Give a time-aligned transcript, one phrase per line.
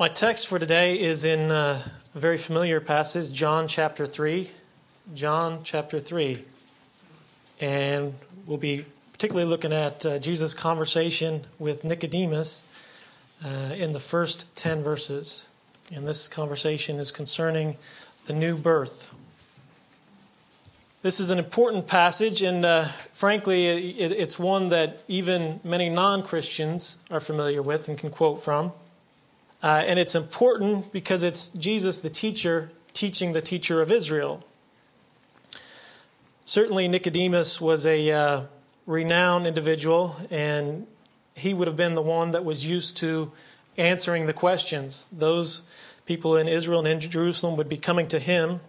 [0.00, 1.78] My text for today is in uh,
[2.14, 4.48] a very familiar passage, John chapter 3.
[5.12, 6.42] John chapter 3.
[7.60, 8.14] And
[8.46, 12.66] we'll be particularly looking at uh, Jesus' conversation with Nicodemus
[13.44, 15.50] uh, in the first 10 verses.
[15.94, 17.76] And this conversation is concerning
[18.24, 19.14] the new birth.
[21.02, 26.22] This is an important passage, and uh, frankly, it, it's one that even many non
[26.22, 28.72] Christians are familiar with and can quote from.
[29.62, 34.44] Uh, and it's important because it's Jesus, the teacher, teaching the teacher of Israel.
[36.44, 38.42] Certainly, Nicodemus was a uh,
[38.86, 40.86] renowned individual, and
[41.34, 43.32] he would have been the one that was used to
[43.76, 45.06] answering the questions.
[45.12, 45.62] Those
[46.06, 48.60] people in Israel and in Jerusalem would be coming to him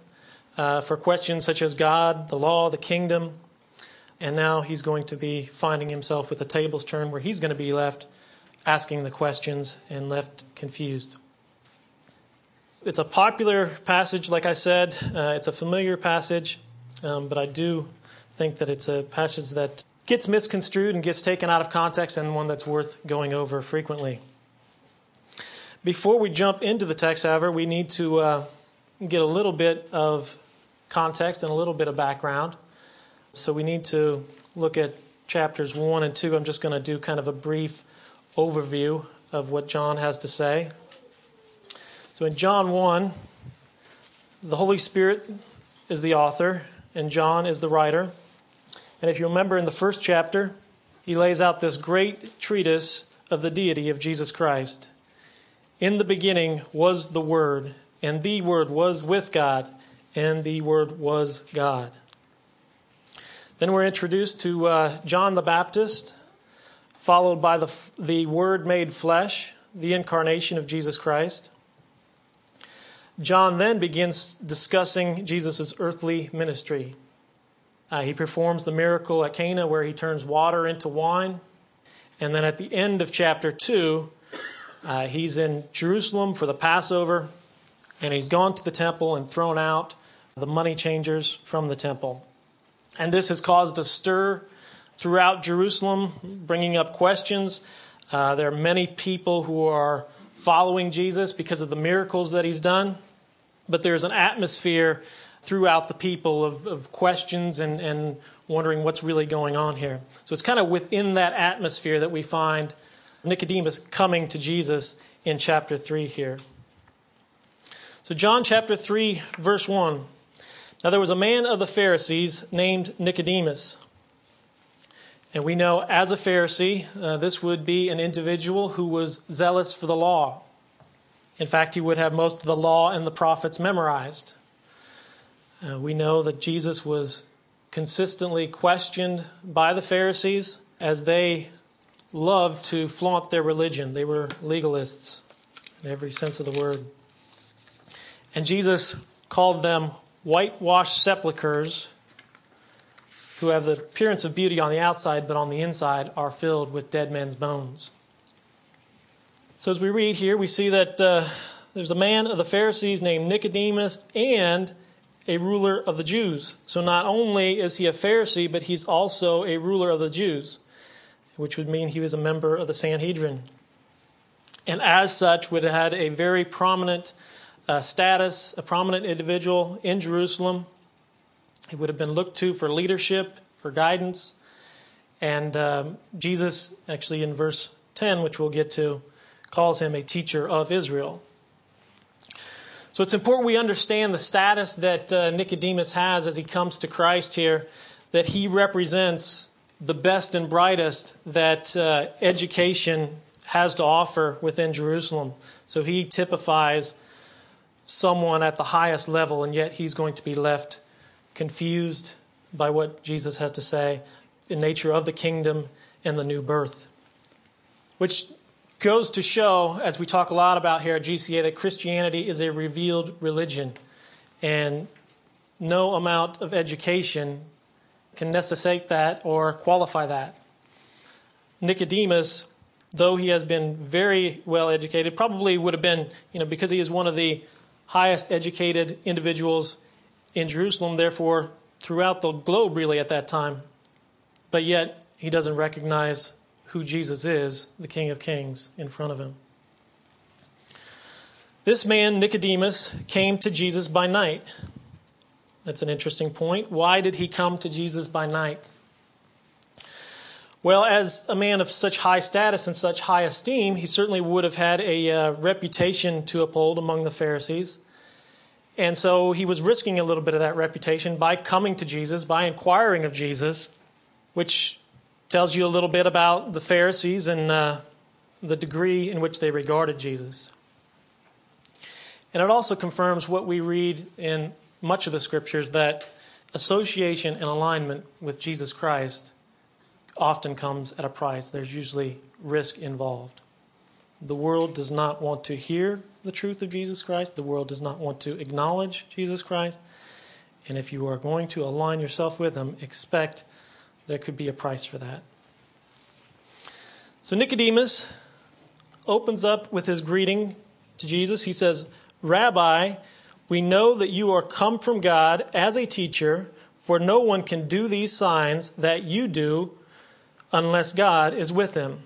[0.58, 3.32] uh, for questions such as God, the law, the kingdom.
[4.20, 7.50] And now he's going to be finding himself with the tables turned where he's going
[7.50, 8.06] to be left
[8.66, 11.18] asking the questions and left confused.
[12.84, 14.98] It's a popular passage, like I said.
[15.16, 16.60] Uh, it's a familiar passage,
[17.04, 17.90] um, but I do
[18.32, 22.34] think that it's a passage that gets misconstrued and gets taken out of context and
[22.34, 24.20] one that's worth going over frequently.
[25.84, 28.44] Before we jump into the text, however, we need to uh,
[29.08, 30.38] get a little bit of
[30.90, 32.56] context and a little bit of background.
[33.34, 34.26] So we need to
[34.56, 34.94] look at
[35.28, 36.36] chapters 1 and 2.
[36.36, 37.84] I'm just going to do kind of a brief
[38.36, 40.70] overview of what John has to say.
[42.14, 43.12] So in John 1,
[44.44, 45.30] the Holy Spirit
[45.90, 46.64] is the author,
[46.96, 48.10] and John is the writer.
[49.02, 50.56] And if you remember in the first chapter,
[51.06, 54.90] he lays out this great treatise of the deity of Jesus Christ.
[55.80, 57.74] In the beginning was the Word,
[58.04, 59.68] and the Word was with God,
[60.16, 61.92] and the Word was God.
[63.58, 66.16] Then we're introduced to uh, John the Baptist,
[67.02, 71.52] followed by the, the Word made flesh, the incarnation of Jesus Christ.
[73.20, 76.94] John then begins discussing Jesus' earthly ministry.
[77.90, 81.42] Uh, he performs the miracle at Cana where he turns water into wine.
[82.20, 84.12] And then at the end of chapter 2,
[84.86, 87.30] uh, he's in Jerusalem for the Passover,
[88.00, 89.96] and he's gone to the temple and thrown out
[90.38, 92.28] the money changers from the temple.
[93.00, 94.46] And this has caused a stir
[95.02, 97.68] throughout Jerusalem, bringing up questions.
[98.12, 102.60] Uh, there are many people who are following Jesus because of the miracles that he's
[102.60, 102.98] done,
[103.68, 105.02] but there's an atmosphere
[105.42, 108.18] throughout the people of, of questions and, and
[108.48, 110.02] wondering what's really going on here.
[110.24, 112.76] So it's kind of within that atmosphere that we find
[113.24, 116.38] Nicodemus coming to Jesus in chapter 3 here.
[118.04, 120.02] So, John chapter 3, verse 1.
[120.84, 123.88] Now, there was a man of the Pharisees named Nicodemus.
[125.34, 129.74] And we know as a Pharisee, uh, this would be an individual who was zealous
[129.74, 130.44] for the law.
[131.38, 134.36] In fact, he would have most of the law and the prophets memorized.
[135.66, 137.26] Uh, we know that Jesus was
[137.72, 141.50] consistently questioned by the Pharisees as they
[142.12, 143.94] loved to flaunt their religion.
[143.94, 145.22] They were legalists
[145.84, 146.84] in every sense of the word.
[148.36, 148.96] And Jesus
[149.30, 149.92] called them
[150.24, 151.94] whitewashed sepulchres
[153.42, 156.72] who have the appearance of beauty on the outside, but on the inside are filled
[156.72, 157.92] with dead men's bones.
[159.58, 161.28] So, as we read here, we see that uh,
[161.74, 164.74] there's a man of the Pharisees named Nicodemus and
[165.28, 166.58] a ruler of the Jews.
[166.66, 170.60] So, not only is he a Pharisee, but he's also a ruler of the Jews,
[171.36, 173.44] which would mean he was a member of the Sanhedrin.
[174.68, 177.14] And as such, would have had a very prominent
[177.68, 180.66] uh, status, a prominent individual in Jerusalem.
[181.72, 184.34] He would have been looked to for leadership, for guidance.
[185.22, 189.02] And um, Jesus, actually, in verse 10, which we'll get to,
[189.52, 191.24] calls him a teacher of Israel.
[192.92, 196.88] So it's important we understand the status that uh, Nicodemus has as he comes to
[196.88, 197.68] Christ here,
[198.12, 203.16] that he represents the best and brightest that uh, education
[203.46, 205.36] has to offer within Jerusalem.
[205.66, 207.00] So he typifies
[207.86, 210.81] someone at the highest level, and yet he's going to be left
[211.34, 212.16] confused
[212.54, 214.02] by what Jesus has to say
[214.50, 215.70] in nature of the kingdom
[216.04, 216.88] and the new birth.
[217.98, 218.26] Which
[218.80, 222.42] goes to show, as we talk a lot about here at GCA, that Christianity is
[222.42, 223.74] a revealed religion.
[224.42, 224.88] And
[225.60, 227.42] no amount of education
[228.16, 230.40] can necessitate that or qualify that.
[231.62, 232.52] Nicodemus,
[232.92, 236.80] though he has been very well educated, probably would have been, you know, because he
[236.80, 237.44] is one of the
[237.88, 239.81] highest educated individuals
[240.34, 243.62] in Jerusalem, therefore, throughout the globe, really, at that time.
[244.50, 246.34] But yet, he doesn't recognize
[246.68, 249.36] who Jesus is, the King of Kings, in front of him.
[251.64, 254.44] This man, Nicodemus, came to Jesus by night.
[255.64, 256.72] That's an interesting point.
[256.72, 258.72] Why did he come to Jesus by night?
[260.64, 264.44] Well, as a man of such high status and such high esteem, he certainly would
[264.44, 267.80] have had a uh, reputation to uphold among the Pharisees.
[268.78, 272.26] And so he was risking a little bit of that reputation by coming to Jesus,
[272.26, 273.78] by inquiring of Jesus,
[274.34, 274.80] which
[275.30, 277.78] tells you a little bit about the Pharisees and uh,
[278.42, 280.56] the degree in which they regarded Jesus.
[282.34, 286.10] And it also confirms what we read in much of the scriptures that
[286.54, 289.34] association and alignment with Jesus Christ
[290.18, 291.52] often comes at a price.
[291.52, 293.42] There's usually risk involved.
[294.22, 297.36] The world does not want to hear the truth of Jesus Christ.
[297.36, 299.80] The world does not want to acknowledge Jesus Christ.
[300.68, 303.44] And if you are going to align yourself with Him, expect
[304.08, 305.22] there could be a price for that.
[307.22, 308.18] So Nicodemus
[309.08, 310.56] opens up with his greeting
[310.98, 311.44] to Jesus.
[311.44, 312.96] He says, Rabbi,
[313.48, 317.68] we know that you are come from God as a teacher, for no one can
[317.68, 319.72] do these signs that you do
[320.52, 322.00] unless God is with him.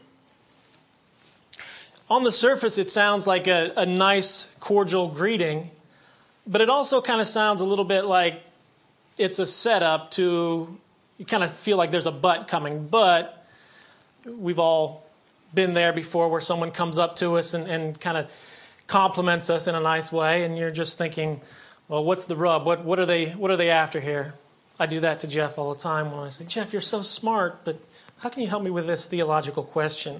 [2.09, 5.71] On the surface, it sounds like a, a nice, cordial greeting,
[6.45, 8.43] but it also kind of sounds a little bit like
[9.17, 10.77] it's a setup to,
[11.17, 12.87] you kind of feel like there's a but coming.
[12.87, 13.47] But
[14.25, 15.05] we've all
[15.53, 18.31] been there before where someone comes up to us and, and kind of
[18.85, 21.41] compliments us in a nice way, and you're just thinking,
[21.87, 22.67] well, what's the rub?
[22.67, 24.35] What, what, are they, what are they after here?
[24.79, 27.63] I do that to Jeff all the time when I say, Jeff, you're so smart,
[27.63, 27.79] but
[28.19, 30.19] how can you help me with this theological question?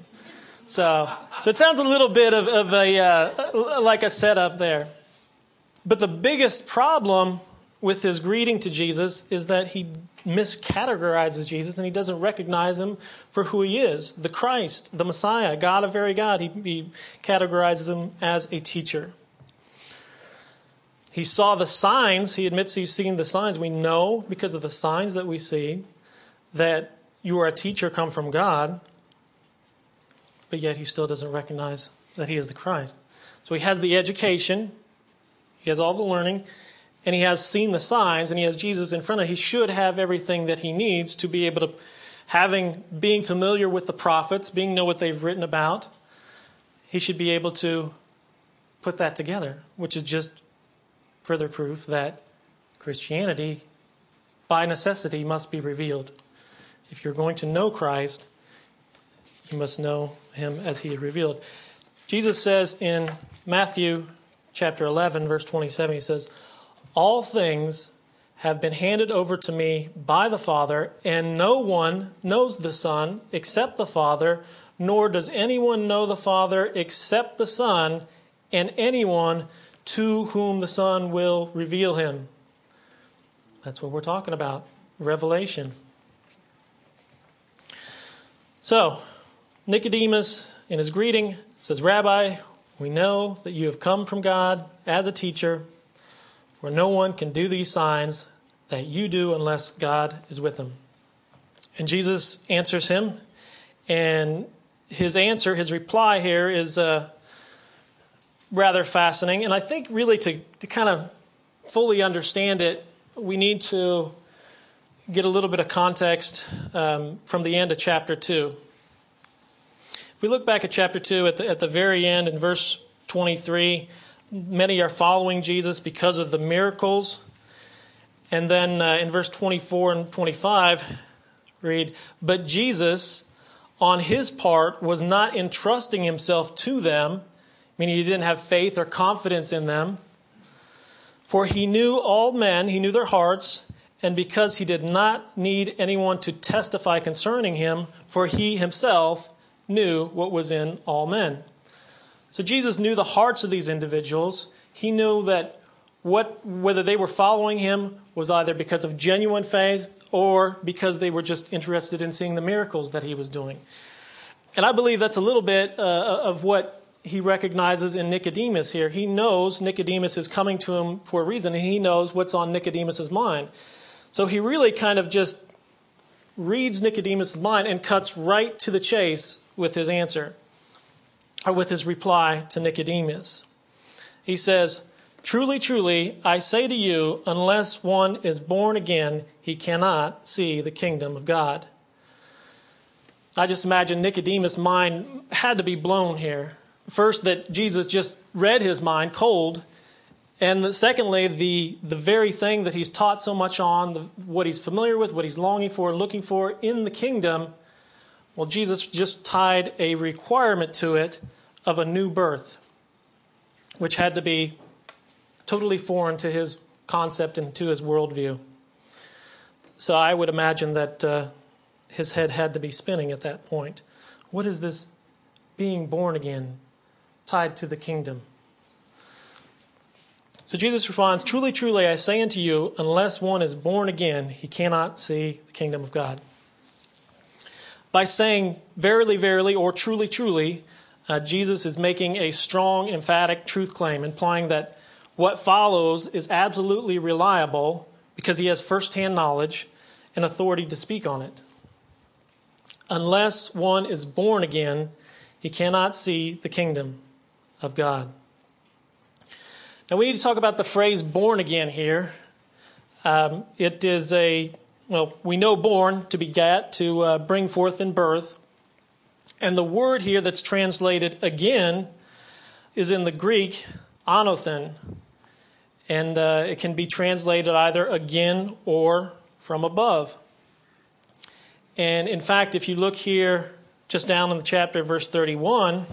[0.65, 1.09] So,
[1.41, 4.87] so it sounds a little bit of, of a, uh, like a setup there.
[5.85, 7.39] But the biggest problem
[7.81, 9.87] with his greeting to Jesus is that he
[10.25, 12.97] miscategorizes Jesus and he doesn't recognize him
[13.29, 16.41] for who he is the Christ, the Messiah, God of very God.
[16.41, 16.89] He, he
[17.21, 19.11] categorizes him as a teacher.
[21.11, 22.35] He saw the signs.
[22.35, 23.57] He admits he's seen the signs.
[23.59, 25.83] We know because of the signs that we see
[26.53, 28.81] that you are a teacher come from God,
[30.55, 32.99] but yet he still doesn't recognize that he is the Christ.
[33.43, 34.71] So he has the education,
[35.61, 36.45] he has all the learning,
[37.05, 39.35] and he has seen the signs and he has Jesus in front of him, he
[39.35, 41.73] should have everything that he needs to be able to
[42.27, 45.89] having being familiar with the prophets, being know what they've written about,
[46.87, 47.93] he should be able to
[48.81, 50.41] put that together, which is just
[51.23, 52.21] further proof that
[52.79, 53.63] Christianity
[54.47, 56.13] by necessity must be revealed.
[56.91, 58.29] If you're going to know Christ,
[59.51, 61.43] you must know him as he is revealed.
[62.07, 63.11] Jesus says in
[63.45, 64.07] Matthew
[64.53, 66.31] chapter 11 verse 27 he says
[66.93, 67.91] all things
[68.37, 73.21] have been handed over to me by the Father, and no one knows the Son
[73.31, 74.43] except the Father,
[74.77, 78.03] nor does anyone know the Father except the Son,
[78.51, 79.47] and anyone
[79.83, 82.27] to whom the Son will reveal him.
[83.63, 84.67] That's what we're talking about
[84.99, 85.71] revelation.
[88.61, 88.99] So,
[89.67, 92.35] Nicodemus, in his greeting, says, Rabbi,
[92.79, 95.63] we know that you have come from God as a teacher
[96.65, 98.27] for no one can do these signs
[98.69, 100.73] that you do unless God is with them.
[101.77, 103.19] And Jesus answers him,
[103.87, 104.47] and
[104.89, 107.07] his answer, his reply here is uh,
[108.51, 109.45] rather fascinating.
[109.45, 111.13] And I think, really, to, to kind of
[111.67, 112.83] fully understand it,
[113.15, 114.11] we need to
[115.11, 118.55] get a little bit of context um, from the end of chapter 2.
[120.25, 123.87] We look back at chapter 2, at the, at the very end in verse 23,
[124.31, 127.29] Many are following Jesus because of the miracles.
[128.31, 130.99] And then uh, in verse 24 and 25,
[131.61, 133.25] read, But Jesus,
[133.79, 137.21] on his part, was not entrusting himself to them,
[137.77, 139.99] meaning he didn't have faith or confidence in them.
[141.21, 145.75] For he knew all men, he knew their hearts, and because he did not need
[145.77, 149.31] anyone to testify concerning him, for he himself
[149.67, 151.43] knew what was in all men.
[152.31, 154.53] So Jesus knew the hearts of these individuals.
[154.73, 155.65] He knew that
[156.01, 161.09] what, whether they were following him was either because of genuine faith or because they
[161.09, 163.59] were just interested in seeing the miracles that he was doing.
[164.55, 168.89] And I believe that's a little bit uh, of what he recognizes in Nicodemus here.
[168.89, 172.51] He knows Nicodemus is coming to him for a reason, and he knows what's on
[172.51, 173.49] Nicodemus's mind.
[174.11, 175.45] So he really kind of just
[176.35, 180.35] reads Nicodemus' mind and cuts right to the chase with his answer
[181.45, 183.47] or with his reply to Nicodemus.
[184.23, 184.89] He says,
[185.23, 190.71] Truly, truly, I say to you, unless one is born again, he cannot see the
[190.71, 191.65] kingdom of God.
[193.37, 196.57] I just imagine Nicodemus' mind had to be blown here.
[196.87, 199.65] First, that Jesus just read his mind cold.
[200.39, 204.59] And secondly, the, the very thing that he's taught so much on, the, what he's
[204.59, 207.53] familiar with, what he's longing for, looking for in the kingdom,
[208.35, 211.21] well, Jesus just tied a requirement to it
[211.65, 212.57] of a new birth,
[213.77, 214.57] which had to be
[215.45, 218.39] totally foreign to his concept and to his worldview.
[219.77, 221.27] So I would imagine that uh,
[221.89, 223.81] his head had to be spinning at that point.
[224.31, 224.87] What is this
[225.57, 226.57] being born again
[227.25, 228.21] tied to the kingdom?
[230.45, 234.47] So Jesus responds, Truly, truly, I say unto you, unless one is born again, he
[234.47, 236.21] cannot see the kingdom of God.
[237.95, 240.65] By saying verily, verily, or truly, truly,
[241.07, 244.77] uh, Jesus is making a strong, emphatic truth claim, implying that
[245.15, 249.69] what follows is absolutely reliable because he has firsthand knowledge
[250.13, 251.43] and authority to speak on it.
[252.89, 254.89] Unless one is born again,
[255.39, 256.97] he cannot see the kingdom
[257.61, 258.11] of God.
[259.89, 262.11] Now, we need to talk about the phrase born again here.
[263.05, 264.51] Um, it is a,
[264.87, 268.39] well, we know born to beget, to uh, bring forth in birth.
[269.41, 271.87] And the word here that's translated again
[272.75, 273.65] is in the Greek,
[274.07, 274.73] anothen.
[275.89, 280.17] And uh, it can be translated either again or from above.
[281.77, 283.53] And in fact, if you look here
[283.87, 285.83] just down in the chapter, verse 31,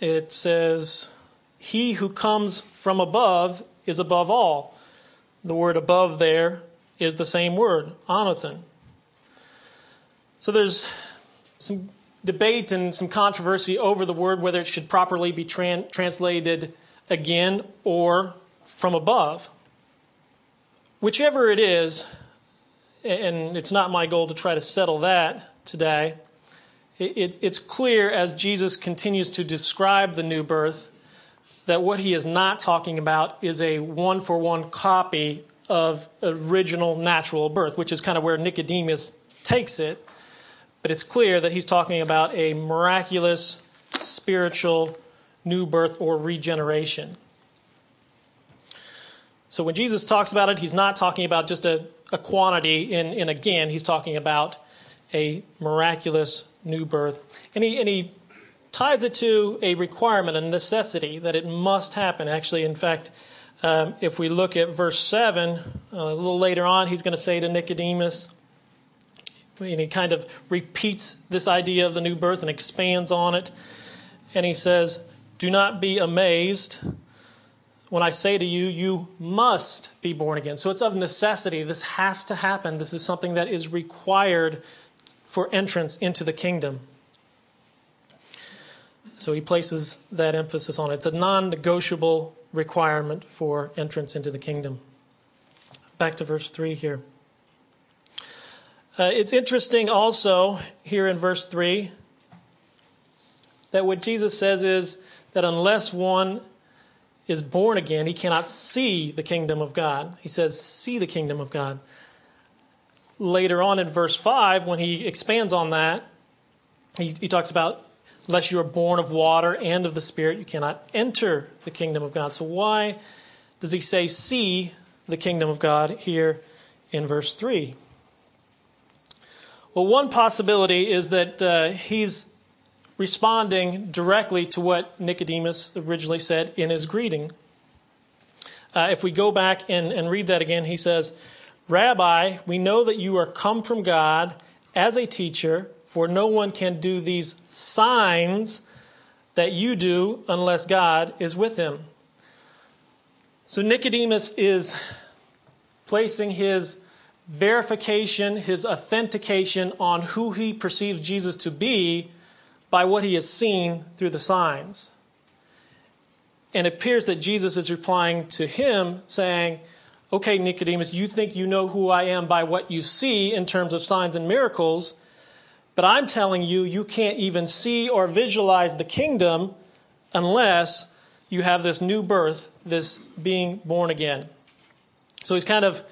[0.00, 1.12] it says,
[1.58, 4.76] He who comes from above is above all.
[5.42, 6.62] The word above there
[7.02, 8.60] is the same word, anothen.
[10.38, 10.92] So there's
[11.58, 11.90] some
[12.24, 16.72] debate and some controversy over the word, whether it should properly be tran- translated
[17.08, 19.50] again or from above.
[21.00, 22.14] Whichever it is,
[23.04, 26.14] and it's not my goal to try to settle that today.
[26.98, 30.90] it's clear as Jesus continues to describe the new birth
[31.66, 36.96] that what he is not talking about is a one for one copy of original
[36.96, 40.04] natural birth, which is kind of where Nicodemus takes it.
[40.82, 43.66] But it's clear that he's talking about a miraculous
[43.98, 44.98] spiritual
[45.44, 47.12] new birth or regeneration.
[49.48, 53.06] So when Jesus talks about it, he's not talking about just a a quantity in,
[53.06, 54.56] in again, he's talking about
[55.14, 57.48] a miraculous new birth.
[57.54, 58.12] And he, and he
[58.70, 62.28] ties it to a requirement, a necessity that it must happen.
[62.28, 63.10] Actually, in fact,
[63.62, 65.60] um, if we look at verse 7, uh,
[65.92, 68.34] a little later on, he's going to say to Nicodemus,
[69.58, 73.50] and he kind of repeats this idea of the new birth and expands on it.
[74.34, 75.04] And he says,
[75.38, 76.84] Do not be amazed
[77.92, 80.56] when I say to you, you must be born again.
[80.56, 81.62] So it's of necessity.
[81.62, 82.78] This has to happen.
[82.78, 84.64] This is something that is required
[85.26, 86.80] for entrance into the kingdom.
[89.18, 90.94] So he places that emphasis on it.
[90.94, 94.80] It's a non negotiable requirement for entrance into the kingdom.
[95.98, 97.00] Back to verse 3 here.
[98.98, 101.92] Uh, it's interesting also here in verse 3
[103.70, 104.98] that what Jesus says is
[105.32, 106.40] that unless one
[107.26, 110.16] is born again, he cannot see the kingdom of God.
[110.20, 111.80] He says, see the kingdom of God.
[113.18, 116.02] Later on in verse 5, when he expands on that,
[116.98, 117.81] he, he talks about,
[118.28, 122.02] unless you are born of water and of the Spirit, you cannot enter the kingdom
[122.02, 122.32] of God.
[122.32, 122.98] So, why
[123.60, 124.72] does he say, see
[125.08, 126.40] the kingdom of God here
[126.90, 127.74] in verse 3?
[129.74, 132.32] Well, one possibility is that uh, he's
[132.98, 137.30] responding directly to what Nicodemus originally said in his greeting.
[138.74, 141.18] Uh, if we go back and, and read that again, he says,
[141.68, 144.34] Rabbi, we know that you are come from God
[144.74, 148.66] as a teacher, for no one can do these signs
[149.34, 151.80] that you do unless God is with him.
[153.44, 154.74] So Nicodemus is
[155.84, 156.82] placing his
[157.28, 162.10] verification, his authentication on who he perceives Jesus to be
[162.70, 164.92] by what he has seen through the signs.
[166.54, 169.60] And it appears that Jesus is replying to him, saying,
[170.10, 173.74] Okay, Nicodemus, you think you know who I am by what you see in terms
[173.74, 174.98] of signs and miracles,
[175.74, 179.54] but I'm telling you, you can't even see or visualize the kingdom
[180.12, 180.92] unless
[181.28, 184.24] you have this new birth, this being born again.
[185.24, 185.82] So he's kind of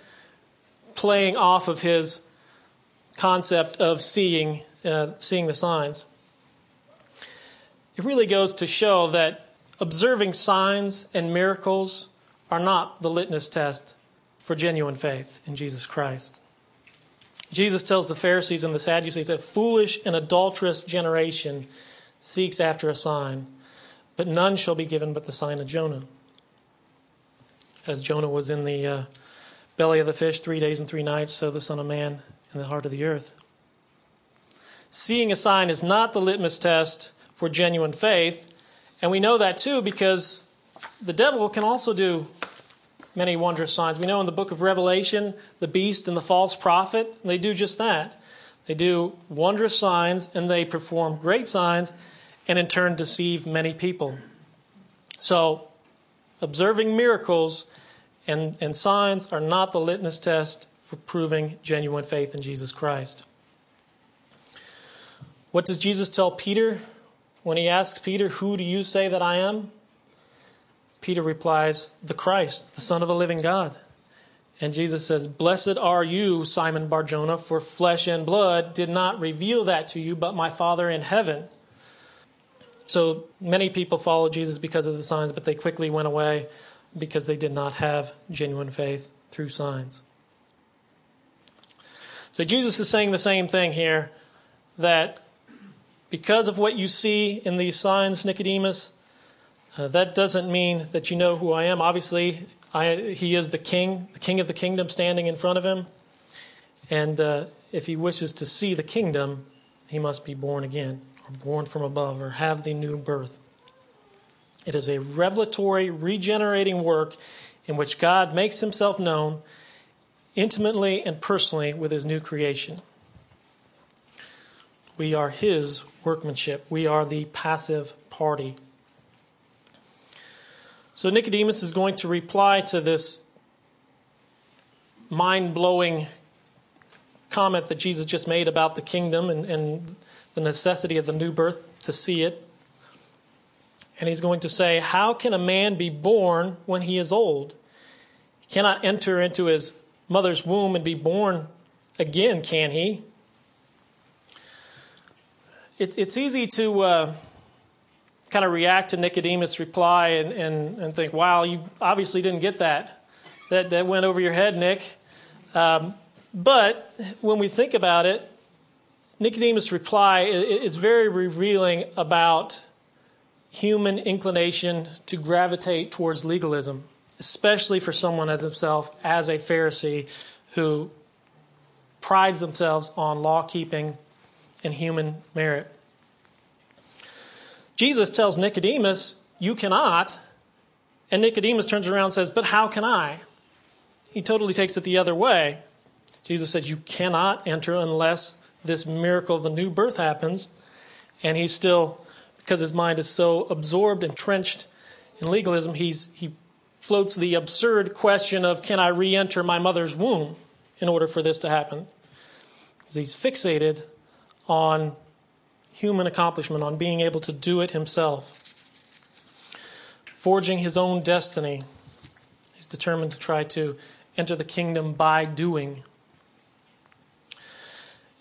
[0.94, 2.26] playing off of his
[3.16, 6.06] concept of seeing, uh, seeing the signs
[8.00, 9.46] it really goes to show that
[9.78, 12.08] observing signs and miracles
[12.50, 13.94] are not the litmus test
[14.38, 16.39] for genuine faith in Jesus Christ.
[17.52, 21.66] Jesus tells the Pharisees and the Sadducees that foolish and adulterous generation
[22.20, 23.46] seeks after a sign,
[24.16, 26.02] but none shall be given but the sign of Jonah.
[27.86, 29.02] As Jonah was in the uh,
[29.76, 32.60] belly of the fish three days and three nights, so the Son of Man in
[32.60, 33.34] the heart of the earth.
[34.90, 38.52] Seeing a sign is not the litmus test for genuine faith,
[39.00, 40.48] and we know that too because
[41.00, 42.26] the devil can also do
[43.20, 44.00] many wondrous signs.
[44.00, 47.52] We know in the book of Revelation, the beast and the false prophet, they do
[47.52, 48.18] just that.
[48.64, 51.92] They do wondrous signs and they perform great signs
[52.48, 54.16] and in turn deceive many people.
[55.18, 55.68] So,
[56.40, 57.70] observing miracles
[58.26, 63.26] and, and signs are not the litmus test for proving genuine faith in Jesus Christ.
[65.50, 66.78] What does Jesus tell Peter
[67.42, 69.72] when he asks Peter, Who do you say that I am?
[71.00, 73.74] Peter replies, The Christ, the Son of the living God.
[74.60, 79.64] And Jesus says, Blessed are you, Simon Barjona, for flesh and blood did not reveal
[79.64, 81.44] that to you, but my Father in heaven.
[82.86, 86.48] So many people followed Jesus because of the signs, but they quickly went away
[86.96, 90.02] because they did not have genuine faith through signs.
[92.32, 94.10] So Jesus is saying the same thing here
[94.76, 95.20] that
[96.10, 98.96] because of what you see in these signs, Nicodemus,
[99.76, 101.80] uh, that doesn't mean that you know who I am.
[101.80, 105.64] Obviously, I, he is the king, the king of the kingdom standing in front of
[105.64, 105.86] him.
[106.90, 109.46] And uh, if he wishes to see the kingdom,
[109.88, 113.40] he must be born again, or born from above, or have the new birth.
[114.66, 117.16] It is a revelatory, regenerating work
[117.66, 119.42] in which God makes himself known
[120.34, 122.78] intimately and personally with his new creation.
[124.98, 128.56] We are his workmanship, we are the passive party.
[131.00, 133.26] So Nicodemus is going to reply to this
[135.08, 136.08] mind blowing
[137.30, 139.96] comment that Jesus just made about the kingdom and, and,
[140.34, 142.46] the necessity of the new birth to see it.
[143.98, 147.54] And he's going to say, How can a man be born when he is old?
[148.42, 151.48] He cannot enter into his mother's womb and be born
[151.98, 153.04] again, can he?
[155.78, 156.80] It's, it's easy to.
[156.80, 157.14] Uh,
[158.30, 162.58] kind of react to Nicodemus' reply and, and, and think, wow, you obviously didn't get
[162.58, 163.04] that.
[163.50, 164.96] That, that went over your head, Nick.
[165.54, 165.94] Um,
[166.32, 168.22] but when we think about it,
[169.18, 172.64] Nicodemus' reply is very revealing about
[173.50, 176.84] human inclination to gravitate towards legalism,
[177.18, 180.08] especially for someone as himself, as a Pharisee
[180.54, 180.90] who
[182.00, 183.98] prides themselves on law keeping
[184.62, 185.70] and human merit.
[187.80, 190.20] Jesus tells Nicodemus, You cannot.
[191.10, 193.20] And Nicodemus turns around and says, But how can I?
[194.12, 195.60] He totally takes it the other way.
[196.22, 200.48] Jesus says, You cannot enter unless this miracle of the new birth happens.
[201.22, 202.04] And he's still,
[202.36, 204.66] because his mind is so absorbed, entrenched
[205.18, 206.32] in legalism, he's, he
[206.80, 210.36] floats the absurd question of, Can I re enter my mother's womb
[210.80, 211.86] in order for this to happen?
[212.78, 213.86] Because he's fixated
[214.48, 214.96] on
[215.80, 218.36] human accomplishment, on being able to do it himself.
[220.04, 221.62] Forging his own destiny,
[222.54, 223.76] he's determined to try to
[224.18, 225.82] enter the kingdom by doing.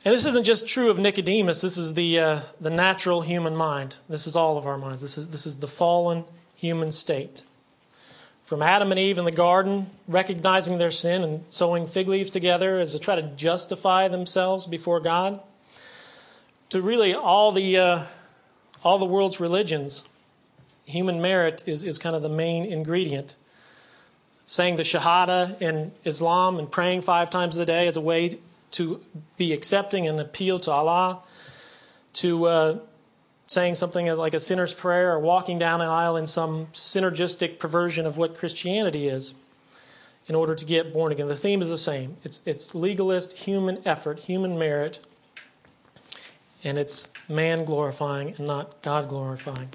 [0.05, 1.59] And this isn't just true of Nicodemus.
[1.59, 3.97] This is the, uh, the natural human mind.
[4.07, 5.01] This is all of our minds.
[5.01, 6.23] This is, this is the fallen
[6.55, 7.43] human state.
[8.41, 12.79] From Adam and Eve in the garden, recognizing their sin and sewing fig leaves together
[12.79, 15.41] as to try to justify themselves before God,
[16.69, 18.03] to really all the uh,
[18.83, 20.07] all the world's religions,
[20.85, 23.35] human merit is, is kind of the main ingredient.
[24.45, 28.39] Saying the Shahada in Islam and praying five times a day as a way
[28.71, 28.99] to
[29.37, 31.19] be accepting and appeal to Allah,
[32.13, 32.79] to uh,
[33.45, 38.07] saying something like a sinner's prayer or walking down an aisle in some synergistic perversion
[38.07, 39.35] of what Christianity is
[40.27, 41.27] in order to get born again.
[41.27, 45.05] The theme is the same it's, it's legalist, human effort, human merit
[46.63, 49.69] and it's man glorifying and not God glorifying.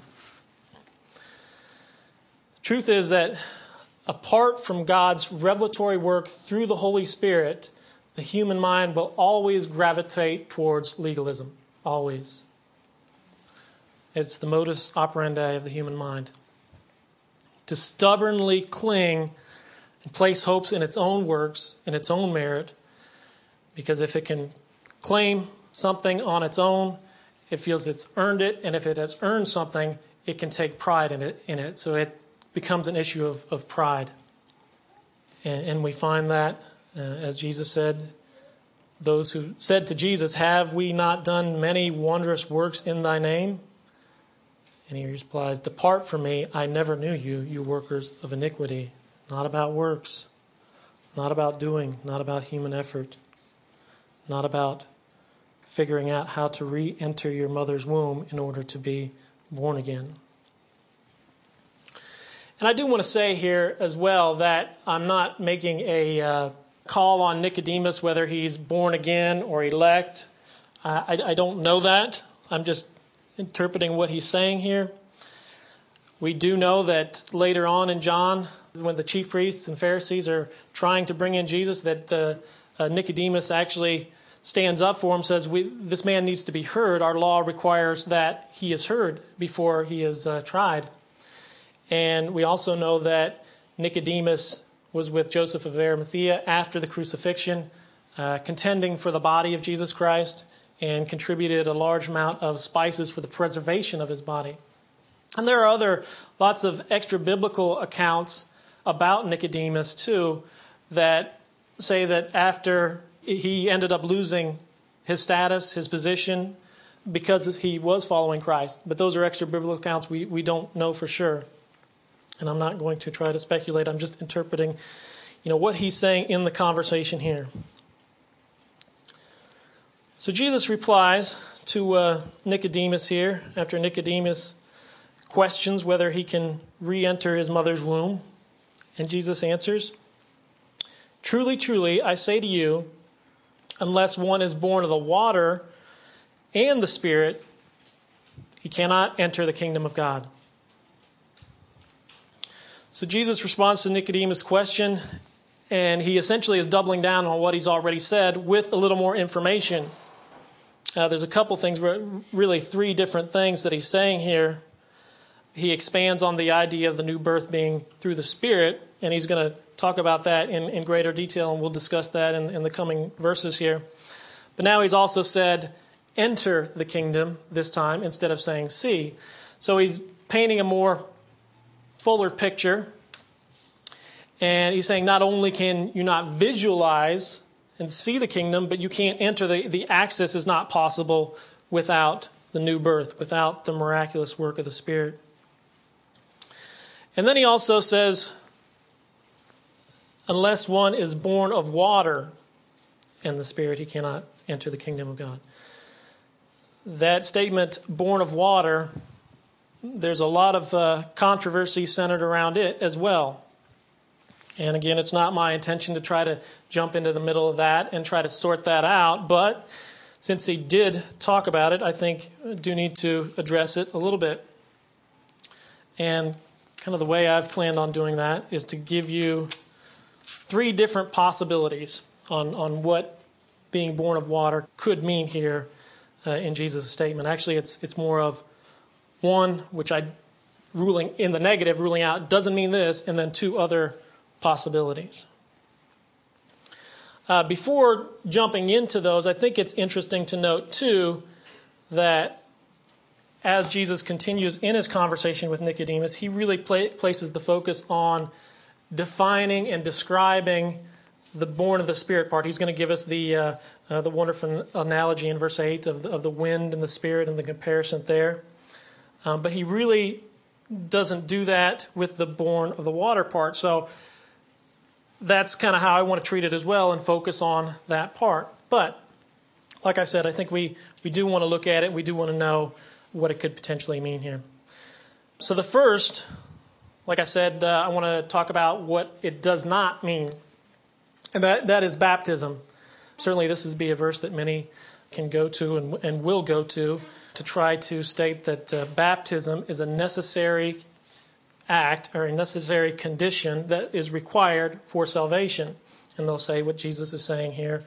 [2.61, 3.37] Truth is that
[4.07, 7.71] apart from God's revelatory work through the Holy Spirit,
[8.15, 11.55] the human mind will always gravitate towards legalism.
[11.83, 12.43] Always.
[14.15, 16.31] It's the modus operandi of the human mind.
[17.67, 19.31] To stubbornly cling
[20.03, 22.73] and place hopes in its own works, in its own merit,
[23.75, 24.51] because if it can
[25.01, 26.97] claim something on its own,
[27.49, 31.11] it feels it's earned it, and if it has earned something, it can take pride
[31.11, 31.43] in it.
[31.47, 31.77] In it.
[31.77, 32.19] So it
[32.53, 34.09] becomes an issue of, of pride.
[35.43, 36.55] And, and we find that,
[36.97, 38.13] uh, as Jesus said,
[39.01, 43.59] those who said to Jesus, Have we not done many wondrous works in thy name?
[44.89, 48.91] And he replies, Depart from me, I never knew you, you workers of iniquity.
[49.29, 50.27] Not about works,
[51.17, 53.17] not about doing, not about human effort,
[54.29, 54.85] not about
[55.65, 59.11] figuring out how to re enter your mother's womb in order to be
[59.51, 60.13] born again.
[62.59, 66.49] And I do want to say here as well that I'm not making a uh,
[66.87, 70.27] call on Nicodemus whether he's born again or elect.
[70.83, 72.23] I, I don't know that.
[72.49, 72.87] I'm just
[73.37, 74.91] interpreting what he's saying here.
[76.19, 80.49] We do know that later on in John, when the chief priests and Pharisees are
[80.71, 82.35] trying to bring in Jesus, that uh,
[82.81, 84.11] uh, Nicodemus actually
[84.45, 87.01] stands up for him, says, This man needs to be heard.
[87.01, 90.87] Our law requires that he is heard before he is uh, tried.
[91.89, 93.43] And we also know that
[93.79, 97.71] Nicodemus was with Joseph of Arimathea after the crucifixion,
[98.19, 100.45] uh, contending for the body of Jesus Christ,
[100.79, 104.57] and contributed a large amount of spices for the preservation of his body.
[105.37, 106.05] And there are other
[106.37, 108.47] lots of extra biblical accounts
[108.85, 110.43] about Nicodemus too
[110.91, 111.39] that
[111.79, 114.59] say that after he ended up losing
[115.03, 116.55] his status, his position,
[117.09, 118.87] because he was following Christ.
[118.87, 121.45] But those are extra biblical accounts we, we don't know for sure.
[122.39, 123.87] And I'm not going to try to speculate.
[123.87, 124.75] I'm just interpreting,
[125.43, 127.47] you know, what he's saying in the conversation here.
[130.17, 134.55] So Jesus replies to uh, Nicodemus here after Nicodemus
[135.29, 138.21] questions whether he can re enter his mother's womb.
[138.97, 139.97] And Jesus answers
[141.21, 142.89] Truly, truly, I say to you,
[143.79, 145.63] unless one is born of the water
[146.53, 147.43] and the Spirit,
[148.61, 150.27] he cannot enter the kingdom of God.
[152.91, 154.99] So Jesus responds to Nicodemus' question,
[155.69, 159.15] and he essentially is doubling down on what he's already said with a little more
[159.15, 159.85] information.
[160.95, 161.81] Uh, there's a couple things,
[162.31, 164.61] really three different things that he's saying here.
[165.53, 169.27] He expands on the idea of the new birth being through the Spirit, and he's
[169.27, 172.63] going to talk about that in, in greater detail, and we'll discuss that in, in
[172.63, 173.81] the coming verses here.
[174.55, 175.73] But now he's also said,
[176.17, 179.15] enter the kingdom this time instead of saying see.
[179.59, 181.05] So he's painting a more
[181.97, 182.91] fuller picture.
[184.41, 187.43] And he's saying not only can you not visualize
[187.79, 191.37] and see the kingdom, but you can't enter the, the access is not possible
[191.69, 195.19] without the new birth, without the miraculous work of the Spirit.
[197.17, 198.39] And then he also says,
[200.27, 202.31] unless one is born of water
[203.23, 205.39] and the Spirit, he cannot enter the kingdom of God.
[206.85, 208.89] That statement, born of water,
[209.83, 213.43] there's a lot of uh, controversy centered around it as well.
[214.57, 217.91] And again, it's not my intention to try to jump into the middle of that
[217.93, 219.69] and try to sort that out, but
[220.19, 223.99] since he did talk about it, I think I do need to address it a
[223.99, 224.43] little bit.
[225.99, 226.35] And
[226.77, 229.49] kind of the way I've planned on doing that is to give you
[230.45, 233.19] three different possibilities on, on what
[233.71, 235.67] being born of water could mean here
[236.27, 237.27] uh, in Jesus' statement.
[237.27, 238.43] Actually, it's, it's more of
[239.21, 240.05] one, which I
[240.73, 243.95] ruling in the negative, ruling out doesn't mean this, and then two other
[244.39, 245.25] possibilities.
[247.27, 251.23] Uh, before jumping into those, I think it's interesting to note too
[251.89, 252.43] that
[253.43, 258.29] as Jesus continues in his conversation with Nicodemus, he really places the focus on
[258.95, 260.79] defining and describing
[261.33, 262.45] the born of the Spirit part.
[262.45, 263.55] He's going to give us the, uh,
[263.89, 267.27] uh, the wonderful analogy in verse 8 of the, of the wind and the Spirit
[267.27, 268.43] and the comparison there.
[269.25, 270.21] Um, but he really
[270.89, 273.55] doesn't do that with the born of the water part.
[273.55, 273.89] So
[275.21, 278.15] that's kind of how I want to treat it as well and focus on that
[278.15, 278.47] part.
[278.69, 279.01] But
[279.83, 281.93] like I said, I think we, we do want to look at it.
[281.93, 282.73] We do want to know
[283.11, 284.41] what it could potentially mean here.
[285.37, 286.27] So the first,
[287.07, 290.29] like I said, uh, I want to talk about what it does not mean,
[291.33, 292.61] and that, that is baptism.
[293.17, 294.67] Certainly, this is be a verse that many
[295.11, 297.01] can go to and, and will go to
[297.35, 300.77] to try to state that uh, baptism is a necessary
[301.67, 305.75] act or a necessary condition that is required for salvation.
[306.17, 307.83] And they'll say what Jesus is saying here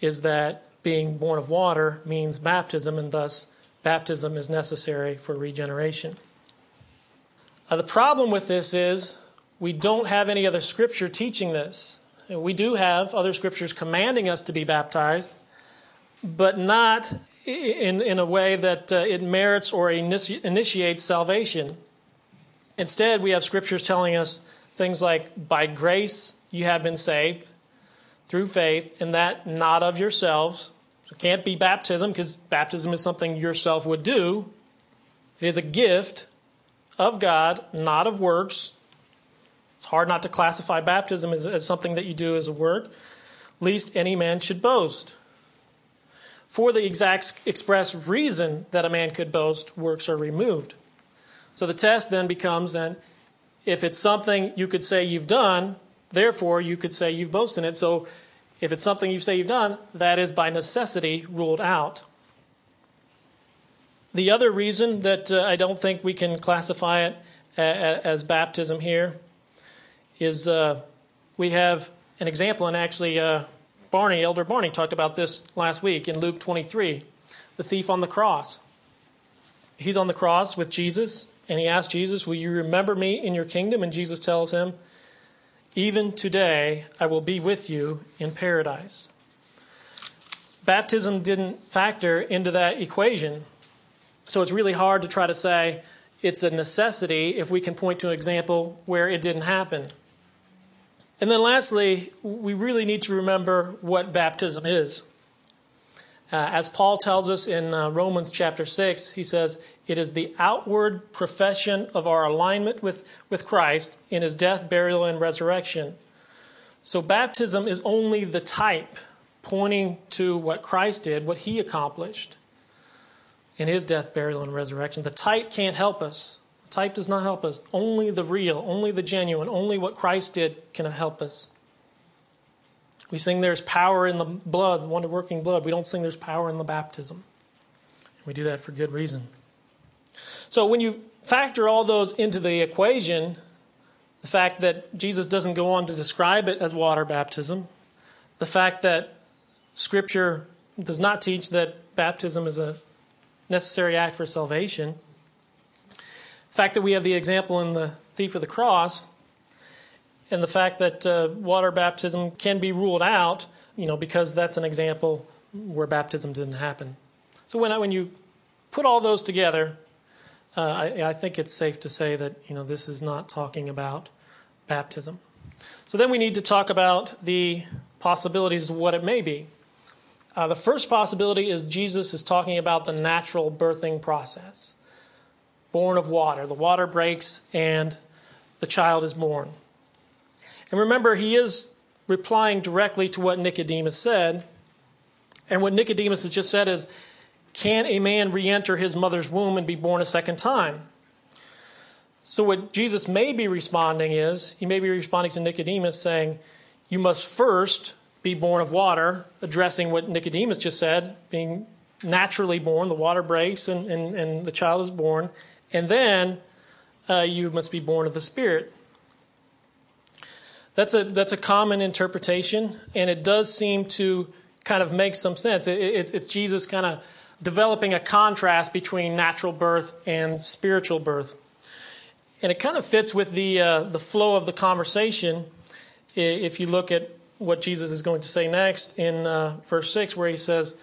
[0.00, 6.14] is that being born of water means baptism, and thus baptism is necessary for regeneration.
[7.72, 9.24] Now, the problem with this is
[9.58, 12.00] we don't have any other scripture teaching this.
[12.28, 15.34] We do have other scriptures commanding us to be baptized,
[16.22, 17.14] but not
[17.46, 21.78] in, in a way that uh, it merits or initi- initiates salvation.
[22.76, 24.40] Instead, we have scriptures telling us
[24.74, 27.48] things like, by grace you have been saved
[28.26, 30.72] through faith, and that not of yourselves.
[31.04, 34.52] So it can't be baptism because baptism is something yourself would do.
[35.40, 36.26] It is a gift
[36.98, 38.74] of God, not of works.
[39.76, 42.90] It's hard not to classify baptism as, as something that you do as a work,
[43.60, 45.16] least any man should boast.
[46.48, 50.74] For the exact express reason that a man could boast, works are removed.
[51.54, 52.96] So the test then becomes then
[53.64, 55.76] if it's something you could say you've done,
[56.10, 57.76] therefore you could say you've boasted in it.
[57.76, 58.06] So
[58.60, 62.02] if it's something you say you've done, that is by necessity ruled out.
[64.14, 67.16] The other reason that uh, I don't think we can classify it
[67.56, 69.18] as baptism here
[70.18, 70.80] is uh,
[71.36, 73.44] we have an example, and actually, uh,
[73.90, 77.02] Barney, Elder Barney, talked about this last week in Luke 23
[77.56, 78.60] the thief on the cross.
[79.76, 83.34] He's on the cross with Jesus, and he asks Jesus, Will you remember me in
[83.34, 83.82] your kingdom?
[83.82, 84.74] And Jesus tells him,
[85.74, 89.08] Even today I will be with you in paradise.
[90.64, 93.44] Baptism didn't factor into that equation.
[94.32, 95.82] So it's really hard to try to say
[96.22, 99.88] it's a necessity if we can point to an example where it didn't happen.
[101.20, 105.02] And then lastly, we really need to remember what baptism is.
[106.32, 110.34] Uh, as Paul tells us in uh, Romans chapter 6, he says, It is the
[110.38, 115.96] outward profession of our alignment with, with Christ in his death, burial, and resurrection.
[116.80, 118.96] So baptism is only the type
[119.42, 122.38] pointing to what Christ did, what he accomplished
[123.56, 125.02] in his death, burial, and resurrection.
[125.02, 126.40] The type can't help us.
[126.64, 127.62] The type does not help us.
[127.72, 131.50] Only the real, only the genuine, only what Christ did can help us.
[133.10, 135.66] We sing there's power in the blood, the wonder working blood.
[135.66, 137.24] We don't sing there's power in the baptism.
[138.16, 139.24] And we do that for good reason.
[140.48, 143.36] So when you factor all those into the equation,
[144.22, 147.68] the fact that Jesus doesn't go on to describe it as water baptism,
[148.38, 149.14] the fact that
[149.74, 150.46] Scripture
[150.78, 152.76] does not teach that baptism is a
[153.52, 154.96] necessary act for salvation.
[155.88, 159.06] The fact that we have the example in the thief of the cross,
[160.32, 164.56] and the fact that uh, water baptism can be ruled out, you know, because that's
[164.56, 166.96] an example where baptism didn't happen.
[167.46, 168.10] So when I, when you
[168.70, 169.76] put all those together,
[170.56, 173.68] uh, I, I think it's safe to say that you know this is not talking
[173.68, 174.08] about
[174.66, 175.18] baptism.
[175.86, 177.64] So then we need to talk about the
[178.00, 179.46] possibilities of what it may be.
[180.34, 184.74] Uh, the first possibility is Jesus is talking about the natural birthing process.
[185.72, 186.46] Born of water.
[186.46, 187.96] The water breaks and
[188.60, 189.50] the child is born.
[190.70, 191.72] And remember, he is
[192.06, 194.44] replying directly to what Nicodemus said.
[195.50, 196.90] And what Nicodemus has just said is
[197.52, 200.82] Can a man re enter his mother's womb and be born a second time?
[202.22, 206.38] So, what Jesus may be responding is, he may be responding to Nicodemus saying,
[206.88, 211.66] You must first be born of water, addressing what Nicodemus just said, being
[212.04, 215.30] naturally born, the water breaks and, and, and the child is born,
[215.72, 216.38] and then
[217.08, 218.72] uh, you must be born of the Spirit.
[220.74, 224.28] That's a, that's a common interpretation, and it does seem to
[224.64, 225.66] kind of make some sense.
[225.66, 231.40] It, it, it's Jesus kind of developing a contrast between natural birth and spiritual birth.
[232.40, 235.44] And it kind of fits with the, uh, the flow of the conversation
[236.14, 237.10] if you look at
[237.44, 240.76] what Jesus is going to say next in uh, verse 6, where he says,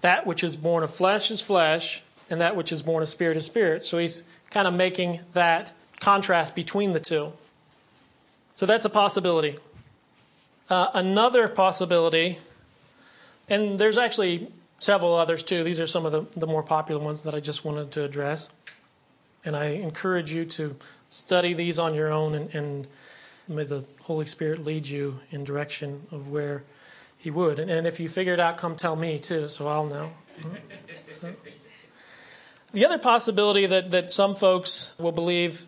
[0.00, 3.36] That which is born of flesh is flesh, and that which is born of spirit
[3.36, 3.84] is spirit.
[3.84, 7.32] So he's kind of making that contrast between the two.
[8.54, 9.56] So that's a possibility.
[10.68, 12.38] Uh, another possibility,
[13.48, 15.64] and there's actually several others too.
[15.64, 18.54] These are some of the, the more popular ones that I just wanted to address.
[19.44, 20.76] And I encourage you to
[21.08, 22.86] study these on your own and, and
[23.48, 26.64] may the Holy Spirit lead you in direction of where
[27.18, 27.58] He would.
[27.58, 30.12] And, and if you figure it out, come tell me too, so I'll know.
[31.08, 31.34] So.
[32.72, 35.66] The other possibility that, that some folks will believe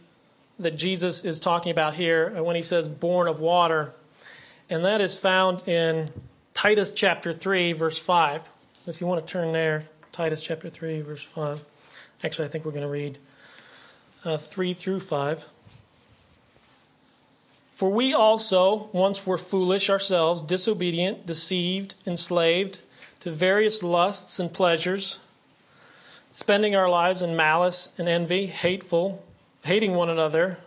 [0.59, 3.93] that Jesus is talking about here when he says born of water,
[4.71, 6.11] and that is found in
[6.55, 8.49] Titus chapter 3, verse 5.
[8.87, 11.65] If you want to turn there, Titus chapter 3, verse 5.
[12.23, 13.19] Actually, I think we're going to read
[14.25, 15.49] uh, 3 through 5.
[17.73, 22.83] For we also once were foolish ourselves, disobedient, deceived, enslaved
[23.21, 25.21] to various lusts and pleasures,
[26.33, 29.25] spending our lives in malice and envy, hateful,
[29.65, 30.59] hating one another.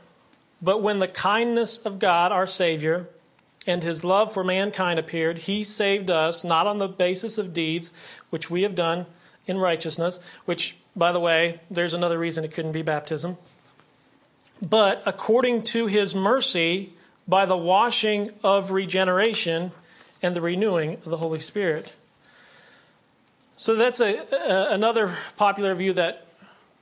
[0.63, 3.07] But when the kindness of God, our Savior,
[3.67, 8.19] and his love for mankind appeared, he saved us not on the basis of deeds
[8.31, 9.05] which we have done
[9.45, 13.37] in righteousness, which, by the way, there's another reason it couldn't be baptism,
[14.67, 16.89] but according to his mercy
[17.27, 19.71] by the washing of regeneration
[20.23, 21.95] and the renewing of the Holy Spirit.
[23.57, 26.27] So that's a, a, another popular view that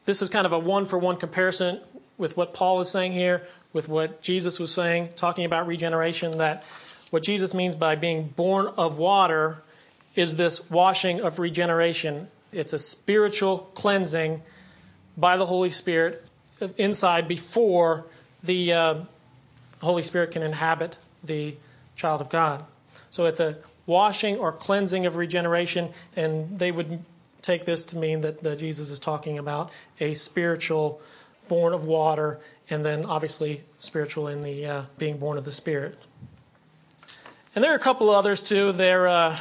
[0.05, 1.81] this is kind of a one for one comparison
[2.17, 6.63] with what Paul is saying here, with what Jesus was saying, talking about regeneration, that
[7.09, 9.61] what Jesus means by being born of water
[10.15, 12.29] is this washing of regeneration.
[12.51, 14.41] It's a spiritual cleansing
[15.17, 16.25] by the Holy Spirit
[16.77, 18.05] inside before
[18.43, 18.95] the uh,
[19.81, 21.55] Holy Spirit can inhabit the
[21.95, 22.63] child of God.
[23.09, 27.03] So it's a washing or cleansing of regeneration, and they would
[27.41, 31.01] take this to mean that uh, Jesus is talking about a spiritual
[31.47, 32.39] born of water,
[32.69, 35.97] and then obviously spiritual in the uh, being born of the Spirit.
[37.53, 38.71] And there are a couple others too.
[38.71, 39.37] There, uh,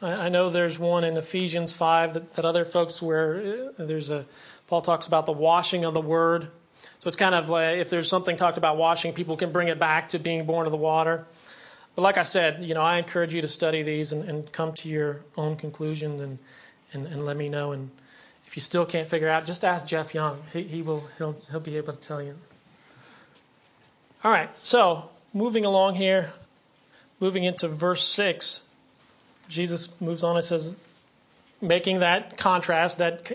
[0.00, 4.10] I, I know there's one in Ephesians five that, that other folks where uh, there's
[4.10, 4.24] a
[4.66, 6.48] Paul talks about the washing of the word.
[6.98, 9.78] So it's kind of like if there's something talked about washing, people can bring it
[9.78, 11.26] back to being born of the water.
[11.94, 14.72] But like I said, you know, I encourage you to study these and, and come
[14.72, 16.38] to your own conclusions and,
[16.92, 17.72] and, and let me know.
[17.72, 17.90] And
[18.46, 20.38] if you still can't figure out, just ask Jeff Young.
[20.52, 22.36] He, he will he'll he'll be able to tell you.
[24.24, 26.32] All right, so moving along here,
[27.20, 28.66] moving into verse six,
[29.48, 30.76] Jesus moves on and says,
[31.60, 33.32] making that contrast, that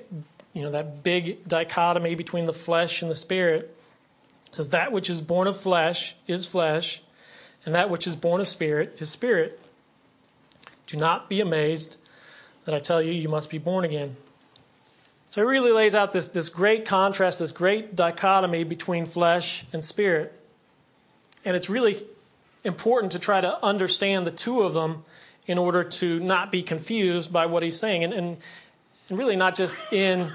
[0.53, 3.75] you know, that big dichotomy between the flesh and the spirit.
[4.51, 7.01] says that which is born of flesh is flesh,
[7.65, 9.59] and that which is born of spirit is spirit.
[10.87, 11.97] Do not be amazed
[12.65, 14.15] that I tell you you must be born again.
[15.29, 19.83] So it really lays out this, this great contrast, this great dichotomy between flesh and
[19.83, 20.33] spirit.
[21.45, 22.03] And it's really
[22.63, 25.03] important to try to understand the two of them
[25.45, 28.03] in order to not be confused by what he's saying.
[28.03, 28.37] And, and,
[29.09, 30.33] and really not just in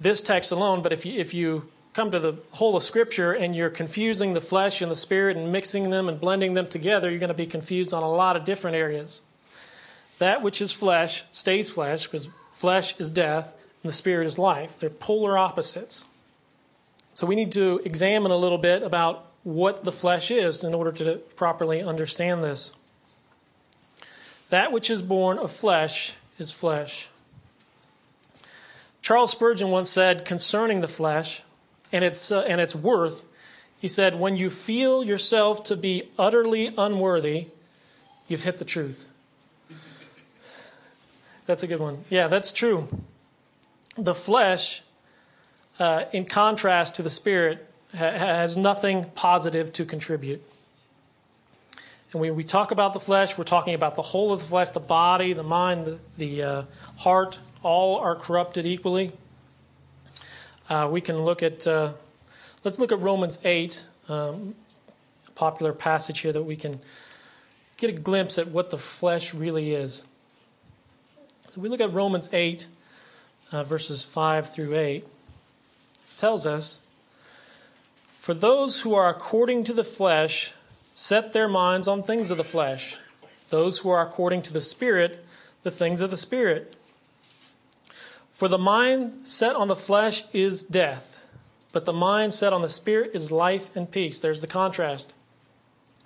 [0.00, 3.54] this text alone, but if you, if you come to the whole of Scripture and
[3.54, 7.18] you're confusing the flesh and the spirit and mixing them and blending them together, you're
[7.18, 9.22] going to be confused on a lot of different areas.
[10.18, 14.78] That which is flesh stays flesh because flesh is death and the spirit is life.
[14.78, 16.06] They're polar opposites.
[17.14, 20.92] So we need to examine a little bit about what the flesh is in order
[20.92, 22.76] to properly understand this.
[24.50, 27.08] That which is born of flesh is flesh.
[29.02, 31.42] Charles Spurgeon once said concerning the flesh
[31.92, 33.26] and its, uh, and its worth,
[33.80, 37.48] he said, When you feel yourself to be utterly unworthy,
[38.28, 39.12] you've hit the truth.
[41.46, 42.04] That's a good one.
[42.08, 42.86] Yeah, that's true.
[43.96, 44.82] The flesh,
[45.80, 50.40] uh, in contrast to the spirit, ha- has nothing positive to contribute.
[52.12, 54.68] And when we talk about the flesh, we're talking about the whole of the flesh,
[54.68, 56.62] the body, the mind, the, the uh,
[56.98, 59.12] heart, all are corrupted equally.
[60.68, 61.92] Uh, we can look at, uh,
[62.64, 64.54] let's look at Romans 8, um,
[65.34, 66.80] popular passage here that we can
[67.76, 70.06] get a glimpse at what the flesh really is.
[71.48, 72.66] So we look at Romans 8,
[73.50, 74.96] uh, verses 5 through 8.
[74.96, 75.06] It
[76.16, 76.82] tells us,
[78.14, 80.54] For those who are according to the flesh
[80.92, 82.98] set their minds on things of the flesh,
[83.48, 85.24] those who are according to the Spirit,
[85.62, 86.74] the things of the Spirit.
[88.32, 91.24] For the mind set on the flesh is death,
[91.70, 94.18] but the mind set on the spirit is life and peace.
[94.18, 95.14] There's the contrast.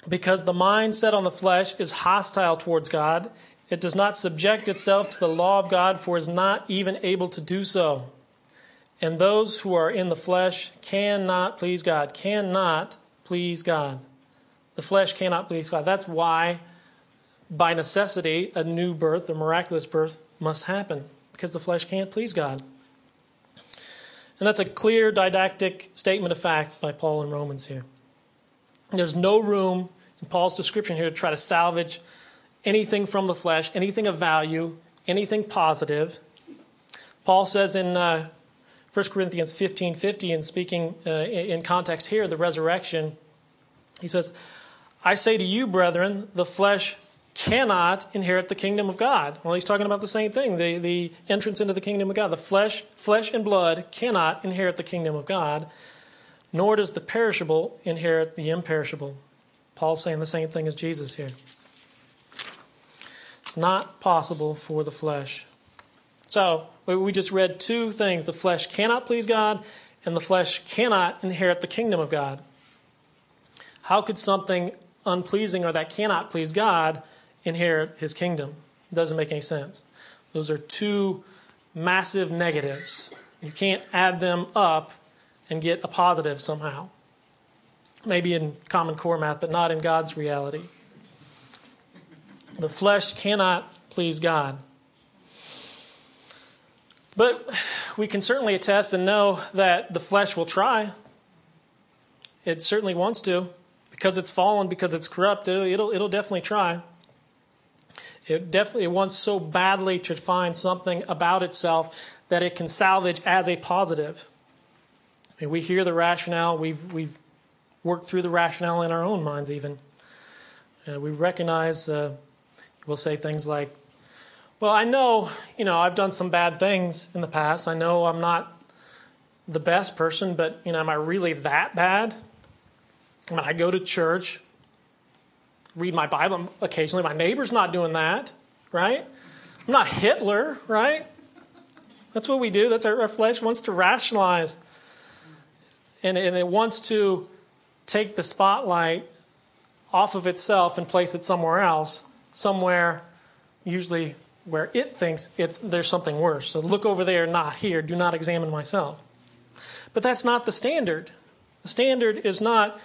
[0.08, 3.30] Because the mind set on the flesh is hostile towards God,
[3.70, 7.28] it does not subject itself to the law of God, for is not even able
[7.28, 8.10] to do so.
[9.00, 14.00] And those who are in the flesh cannot please God, cannot please God.
[14.74, 15.84] The flesh cannot please God.
[15.84, 16.58] That's why,
[17.48, 21.04] by necessity, a new birth, a miraculous birth, must happen
[21.36, 22.62] because the flesh can't please God.
[24.38, 27.84] And that's a clear didactic statement of fact by Paul in Romans here.
[28.90, 32.00] There's no room in Paul's description here to try to salvage
[32.64, 36.20] anything from the flesh, anything of value, anything positive.
[37.24, 38.28] Paul says in uh,
[38.92, 43.16] 1 Corinthians 15 50, and speaking uh, in context here, the resurrection,
[44.00, 44.34] he says,
[45.04, 46.96] I say to you, brethren, the flesh
[47.36, 49.38] cannot inherit the kingdom of God.
[49.44, 52.28] Well, he's talking about the same thing, the, the entrance into the kingdom of God.
[52.28, 55.66] The flesh, flesh and blood cannot inherit the kingdom of God,
[56.50, 59.16] nor does the perishable inherit the imperishable.
[59.74, 61.32] Paul's saying the same thing as Jesus here.
[63.42, 65.46] It's not possible for the flesh.
[66.26, 68.24] So, we just read two things.
[68.24, 69.62] The flesh cannot please God,
[70.06, 72.40] and the flesh cannot inherit the kingdom of God.
[73.82, 74.72] How could something
[75.04, 77.02] unpleasing or that cannot please God
[77.46, 78.54] inherit his kingdom.
[78.90, 79.84] It doesn't make any sense.
[80.32, 81.24] Those are two
[81.74, 83.12] massive negatives.
[83.40, 84.92] You can't add them up
[85.48, 86.88] and get a positive somehow.
[88.04, 90.62] Maybe in Common Core math, but not in God's reality.
[92.58, 94.58] The flesh cannot please God.
[97.16, 97.48] But
[97.96, 100.92] we can certainly attest and know that the flesh will try.
[102.44, 103.48] It certainly wants to.
[103.90, 106.82] Because it's fallen, because it's corrupt, it'll, it'll definitely try.
[108.26, 113.48] It definitely wants so badly to find something about itself that it can salvage as
[113.48, 114.28] a positive.
[115.30, 117.18] I mean, we hear the rationale, we've, we've
[117.84, 119.78] worked through the rationale in our own minds, even.
[120.88, 122.16] Uh, we recognize, uh,
[122.86, 123.72] we'll say things like,
[124.58, 127.68] well, I know, you know, I've done some bad things in the past.
[127.68, 128.60] I know I'm not
[129.46, 132.14] the best person, but, you know, am I really that bad?
[133.30, 134.40] I mean, I go to church,
[135.76, 137.04] read my Bible occasionally.
[137.04, 138.32] My neighbor's not doing that,
[138.72, 139.04] right?
[139.66, 141.06] I'm not Hitler, right?
[142.12, 142.68] That's what we do.
[142.68, 144.56] That's our, flesh wants to rationalize.
[146.02, 147.28] And, and it wants to
[147.84, 149.06] take the spotlight
[149.92, 153.02] off of itself and place it somewhere else, somewhere
[153.64, 154.14] usually
[154.44, 156.46] where it thinks it's there's something worse.
[156.46, 157.82] So look over there, not here.
[157.82, 159.02] Do not examine myself.
[159.92, 161.10] But that's not the standard.
[161.62, 162.80] The standard is not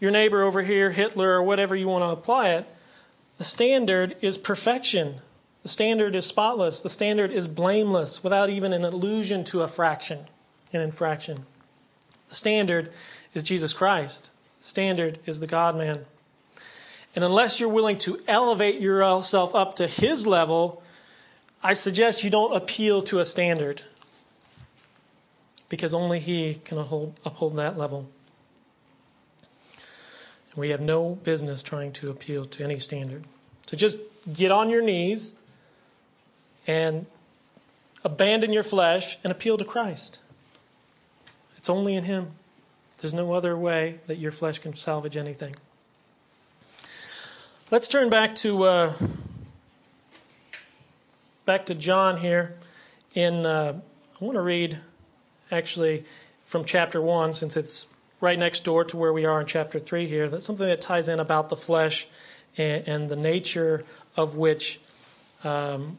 [0.00, 2.66] your neighbor over here, Hitler, or whatever you want to apply it.
[3.38, 5.16] The standard is perfection.
[5.62, 6.82] The standard is spotless.
[6.82, 10.20] The standard is blameless without even an allusion to a fraction,
[10.72, 11.44] an infraction.
[12.28, 12.90] The standard
[13.34, 14.30] is Jesus Christ.
[14.58, 16.06] The standard is the God man.
[17.14, 20.82] And unless you're willing to elevate yourself up to his level,
[21.62, 23.82] I suggest you don't appeal to a standard
[25.68, 28.08] because only he can uphold, uphold that level.
[30.56, 33.24] We have no business trying to appeal to any standard.
[33.66, 34.00] So just
[34.32, 35.36] get on your knees
[36.66, 37.06] and
[38.02, 40.22] abandon your flesh and appeal to Christ.
[41.58, 42.32] It's only in Him.
[43.00, 45.54] There's no other way that your flesh can salvage anything.
[47.70, 48.92] Let's turn back to uh,
[51.44, 52.54] back to John here.
[53.14, 53.80] In uh,
[54.20, 54.78] I want to read
[55.50, 56.04] actually
[56.44, 60.06] from chapter one, since it's right next door to where we are in chapter 3
[60.06, 62.06] here, that's something that ties in about the flesh
[62.56, 63.84] and, and the nature
[64.16, 64.80] of which
[65.44, 65.98] um,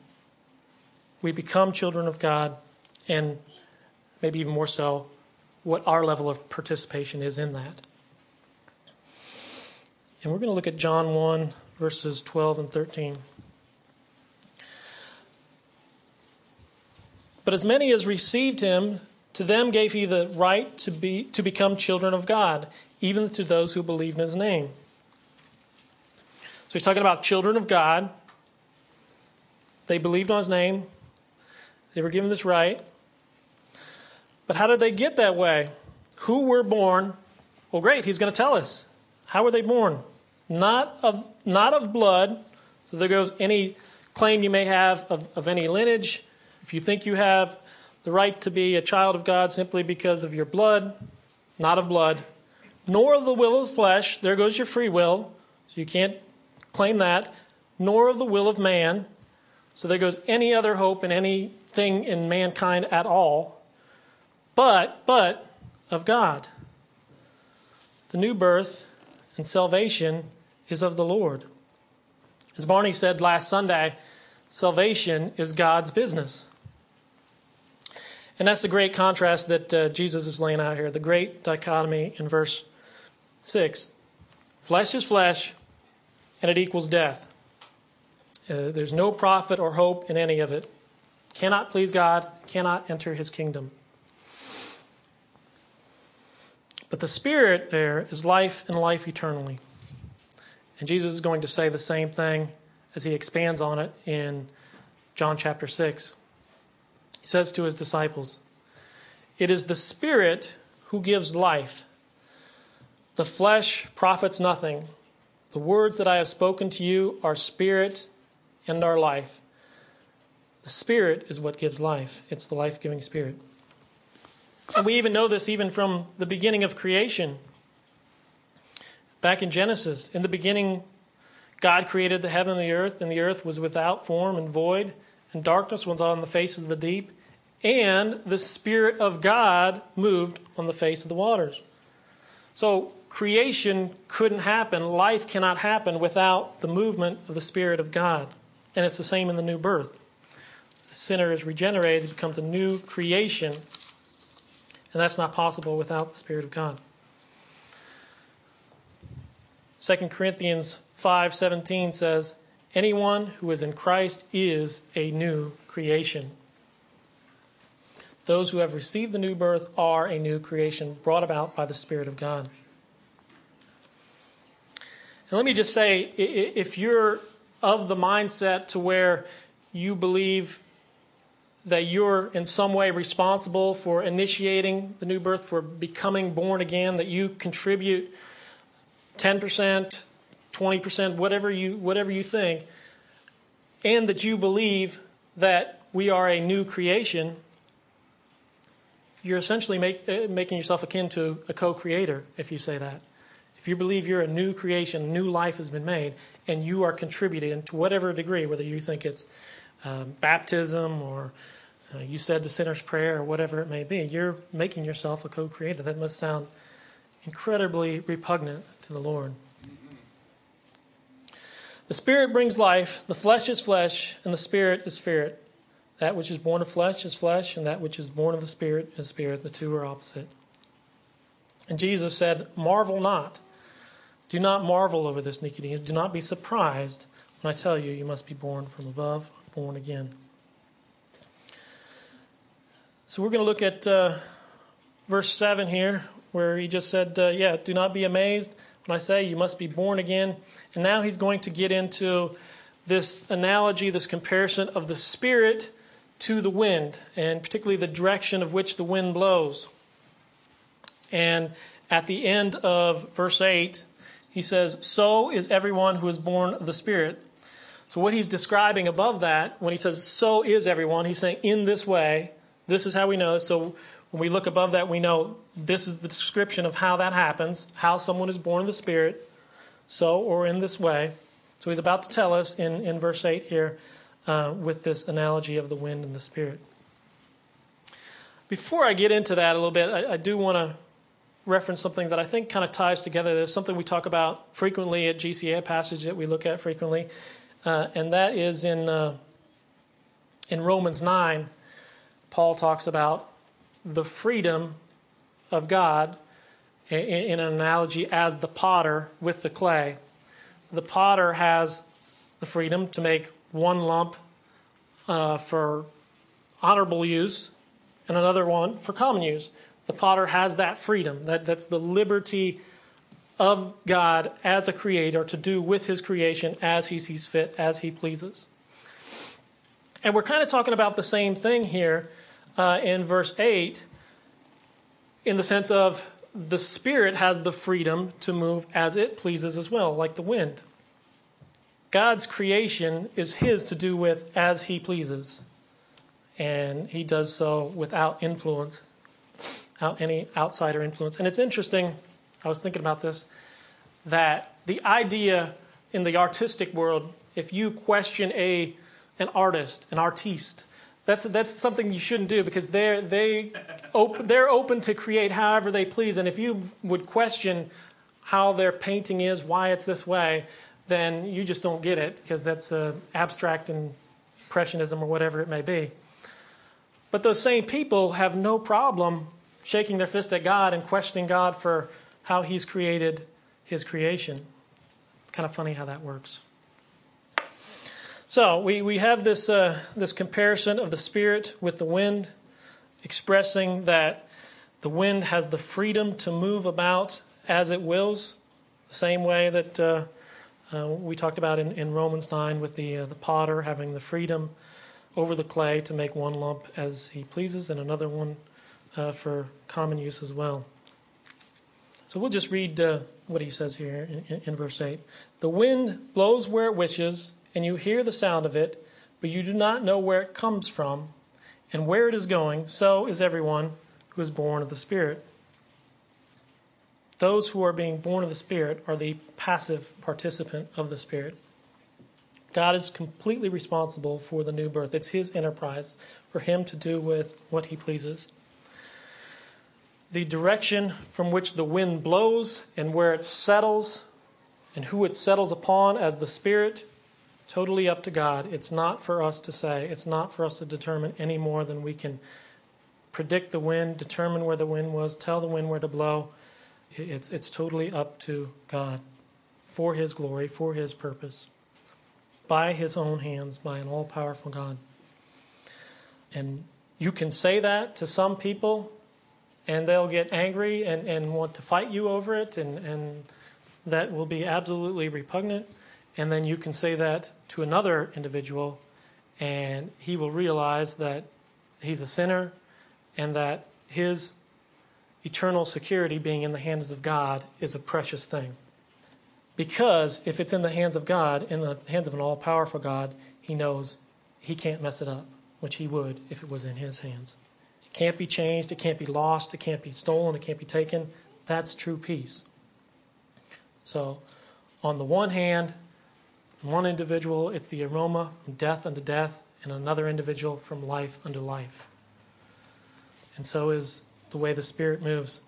[1.22, 2.56] we become children of God,
[3.08, 3.38] and
[4.22, 5.08] maybe even more so,
[5.64, 7.88] what our level of participation is in that.
[10.24, 13.18] And we're going to look at John 1, verses 12 and 13.
[17.46, 19.00] But as many as received him,
[19.38, 22.66] to them gave he the right to be to become children of God,
[23.02, 24.70] even to those who believe in his name.
[26.40, 28.10] So he's talking about children of God.
[29.86, 30.86] They believed on his name.
[31.94, 32.82] They were given this right.
[34.48, 35.70] But how did they get that way?
[36.22, 37.14] Who were born?
[37.72, 38.90] Well, great, he's going to tell us.
[39.28, 40.00] How were they born?
[40.50, 42.44] Not of not of blood.
[42.86, 43.76] So there goes any
[44.16, 46.24] claim you may have of, of any lineage.
[46.64, 47.62] If you think you have
[48.08, 50.94] the right to be a child of God simply because of your blood,
[51.60, 52.20] not of blood,
[52.88, 54.20] nor of the will of the flesh.
[54.20, 55.34] There goes your free will.
[55.68, 56.16] So you can't
[56.72, 57.36] claim that.
[57.78, 59.08] Nor of the will of man.
[59.76, 63.62] So there goes any other hope in anything in mankind at all.
[64.56, 65.46] But, but
[65.92, 66.48] of God.
[68.12, 68.88] The new birth
[69.36, 70.24] and salvation
[70.70, 71.44] is of the Lord.
[72.56, 73.98] As Barney said last Sunday,
[74.48, 76.50] salvation is God's business.
[78.40, 82.14] And that's the great contrast that uh, Jesus is laying out here, the great dichotomy
[82.18, 82.64] in verse
[83.42, 83.92] 6.
[84.62, 85.56] Flesh is flesh,
[86.42, 87.34] and it equals death.
[88.50, 90.70] Uh, there's no profit or hope in any of it.
[91.34, 93.72] Cannot please God, cannot enter his kingdom.
[96.90, 99.60] But the Spirit there is life and life eternally.
[100.80, 102.50] And Jesus is going to say the same thing
[102.96, 104.48] as he expands on it in
[105.16, 106.18] John chapter 6.
[107.28, 108.40] Says to his disciples,
[109.38, 111.84] It is the Spirit who gives life.
[113.18, 114.86] The flesh profits nothing.
[115.50, 118.08] The words that I have spoken to you are spirit
[118.66, 119.42] and are life.
[120.64, 123.36] The Spirit is what gives life, it's the life giving Spirit.
[124.78, 127.40] And we even know this even from the beginning of creation.
[129.20, 130.82] Back in Genesis, in the beginning,
[131.60, 134.94] God created the heaven and the earth, and the earth was without form and void,
[135.34, 137.12] and darkness was on the faces of the deep,
[137.64, 141.62] and the Spirit of God moved on the face of the waters.
[142.54, 148.28] So creation couldn't happen, life cannot happen without the movement of the Spirit of God.
[148.76, 150.00] And it's the same in the new birth.
[150.90, 156.44] The sinner is regenerated, becomes a new creation, and that's not possible without the Spirit
[156.44, 156.80] of God.
[159.80, 162.40] 2 Corinthians 5:17 says,
[162.74, 166.32] Anyone who is in Christ is a new creation.
[168.28, 171.74] Those who have received the new birth are a new creation brought about by the
[171.74, 172.50] Spirit of God.
[175.30, 177.20] And let me just say if you're
[177.64, 179.26] of the mindset to where
[179.72, 180.60] you believe
[181.66, 186.98] that you're in some way responsible for initiating the new birth, for becoming born again,
[186.98, 188.14] that you contribute
[189.18, 190.06] 10%,
[190.52, 192.64] 20%, whatever you, whatever you think,
[193.86, 195.00] and that you believe
[195.38, 197.38] that we are a new creation,
[199.24, 203.02] you're essentially make, uh, making yourself akin to a co creator if you say that.
[203.58, 206.14] If you believe you're a new creation, new life has been made,
[206.48, 209.26] and you are contributing to whatever degree, whether you think it's
[209.84, 211.34] um, baptism or
[211.94, 215.30] uh, you said the sinner's prayer or whatever it may be, you're making yourself a
[215.30, 215.84] co creator.
[215.84, 216.48] That must sound
[217.24, 219.34] incredibly repugnant to the Lord.
[221.88, 225.42] The Spirit brings life, the flesh is flesh, and the Spirit is spirit.
[226.00, 228.48] That which is born of flesh is flesh, and that which is born of the
[228.48, 229.44] Spirit is spirit.
[229.44, 230.28] The two are opposite.
[231.70, 233.40] And Jesus said, Marvel not.
[234.30, 235.80] Do not marvel over this, Nicodemus.
[235.80, 237.08] Do not be surprised
[237.42, 240.10] when I tell you you must be born from above, born again.
[243.08, 244.16] So we're going to look at uh,
[245.08, 249.00] verse 7 here, where he just said, uh, Yeah, do not be amazed when I
[249.00, 250.36] say you must be born again.
[250.74, 252.36] And now he's going to get into
[252.86, 255.72] this analogy, this comparison of the Spirit
[256.20, 259.74] to the wind, and particularly the direction of which the wind blows.
[261.12, 261.52] And
[261.90, 263.84] at the end of verse 8,
[264.30, 267.24] he says, So is everyone who is born of the Spirit.
[267.86, 271.66] So, what he's describing above that, when he says, So is everyone, he's saying, In
[271.66, 272.32] this way,
[272.68, 273.38] this is how we know.
[273.38, 273.76] So,
[274.12, 277.68] when we look above that, we know this is the description of how that happens,
[277.76, 279.30] how someone is born of the Spirit,
[279.88, 281.14] so or in this way.
[281.60, 283.78] So, he's about to tell us in, in verse 8 here
[284.28, 286.60] uh, with this analogy of the wind and the Spirit.
[288.50, 290.76] Before I get into that a little bit, I, I do want to
[291.46, 293.34] reference something that I think kind of ties together.
[293.34, 297.08] There's something we talk about frequently at GCA, a passage that we look at frequently,
[297.66, 299.18] uh, and that is in uh,
[300.50, 301.50] in Romans nine.
[302.30, 303.30] Paul talks about
[303.84, 304.76] the freedom
[305.50, 306.18] of God
[306.90, 309.98] in, in an analogy as the potter with the clay.
[310.72, 311.86] The potter has
[312.42, 314.16] the freedom to make one lump
[315.08, 315.86] uh, for
[316.62, 317.56] honorable use
[318.08, 319.52] and another one for common use.
[319.86, 321.26] The potter has that freedom.
[321.26, 322.60] That, that's the liberty
[323.40, 327.80] of God as a creator to do with his creation as he sees fit, as
[327.80, 328.48] he pleases.
[330.04, 332.10] And we're kind of talking about the same thing here
[332.58, 333.86] uh, in verse 8
[335.26, 339.72] in the sense of the Spirit has the freedom to move as it pleases as
[339.72, 340.62] well, like the wind.
[341.92, 345.44] God's creation is his to do with as he pleases.
[346.40, 348.84] And he does so without influence
[349.78, 351.18] without any outsider influence.
[351.18, 351.94] And it's interesting,
[352.44, 353.30] I was thinking about this,
[354.06, 355.54] that the idea
[355.92, 358.76] in the artistic world, if you question a
[359.20, 360.66] an artist, an artiste,
[361.06, 363.52] that's that's something you shouldn't do because they're they
[363.94, 366.18] open they're open to create however they please.
[366.18, 367.70] And if you would question
[368.24, 370.46] how their painting is, why it's this way,
[370.88, 375.62] then you just don't get it because that's uh, abstract impressionism or whatever it may
[375.62, 375.92] be.
[377.12, 379.28] But those same people have no problem
[379.64, 381.90] shaking their fist at God and questioning God for
[382.24, 383.26] how He's created
[383.64, 384.40] His creation.
[385.22, 386.42] It's kind of funny how that works.
[388.30, 392.30] So we, we have this, uh, this comparison of the Spirit with the wind,
[393.04, 394.28] expressing that
[394.82, 398.36] the wind has the freedom to move about as it wills,
[398.90, 400.04] the same way that uh,
[400.74, 404.00] uh, we talked about in, in Romans 9 with the, uh, the potter having the
[404.00, 404.50] freedom
[405.16, 408.36] over the clay to make one lump as he pleases and another one
[408.96, 410.66] uh, for common use as well.
[412.08, 415.00] So we'll just read uh, what he says here in, in verse 8.
[415.40, 418.86] The wind blows where it wishes, and you hear the sound of it,
[419.22, 421.10] but you do not know where it comes from
[421.74, 422.68] and where it is going.
[422.68, 423.72] So is everyone
[424.10, 425.26] who is born of the Spirit.
[427.20, 431.38] Those who are being born of the Spirit are the passive participant of the Spirit.
[432.54, 434.96] God is completely responsible for the new birth.
[434.96, 438.32] It's His enterprise for Him to do with what He pleases
[440.12, 444.08] the direction from which the wind blows and where it settles
[444.76, 446.86] and who it settles upon as the Spirit,
[447.48, 448.52] totally up to God.
[448.54, 451.82] It's not for us to say, it's not for us to determine any more than
[451.82, 452.20] we can
[453.12, 456.30] predict the wind, determine where the wind was, tell the wind where to blow.
[456.98, 459.00] It's, it's totally up to God
[459.64, 461.50] for His glory, for His purpose.
[462.48, 464.78] by his own hands by an all powerful God.
[466.34, 466.64] And
[466.98, 468.92] you can say that to some people,
[469.68, 473.24] and they'll get angry and, and want to fight you over it, and, and
[473.86, 475.68] that will be absolutely repugnant.
[476.16, 478.80] And then you can say that to another individual,
[479.40, 481.26] and he will realize that
[481.82, 482.54] he's a sinner
[483.18, 484.34] and that his
[485.28, 488.54] eternal security being in the hands of God is a precious thing.
[489.58, 492.80] Because if it's in the hands of God, in the hands of an all powerful
[492.80, 493.98] God, he knows
[494.40, 495.26] he can't mess it up,
[495.60, 497.36] which he would if it was in his hands.
[497.86, 500.66] It can't be changed, it can't be lost, it can't be stolen, it can't be
[500.66, 501.10] taken.
[501.46, 502.48] That's true peace.
[503.84, 504.22] So,
[504.82, 505.74] on the one hand,
[506.62, 511.42] one individual, it's the aroma from death unto death, and another individual from life unto
[511.42, 511.88] life.
[513.36, 515.42] And so is the way the Spirit moves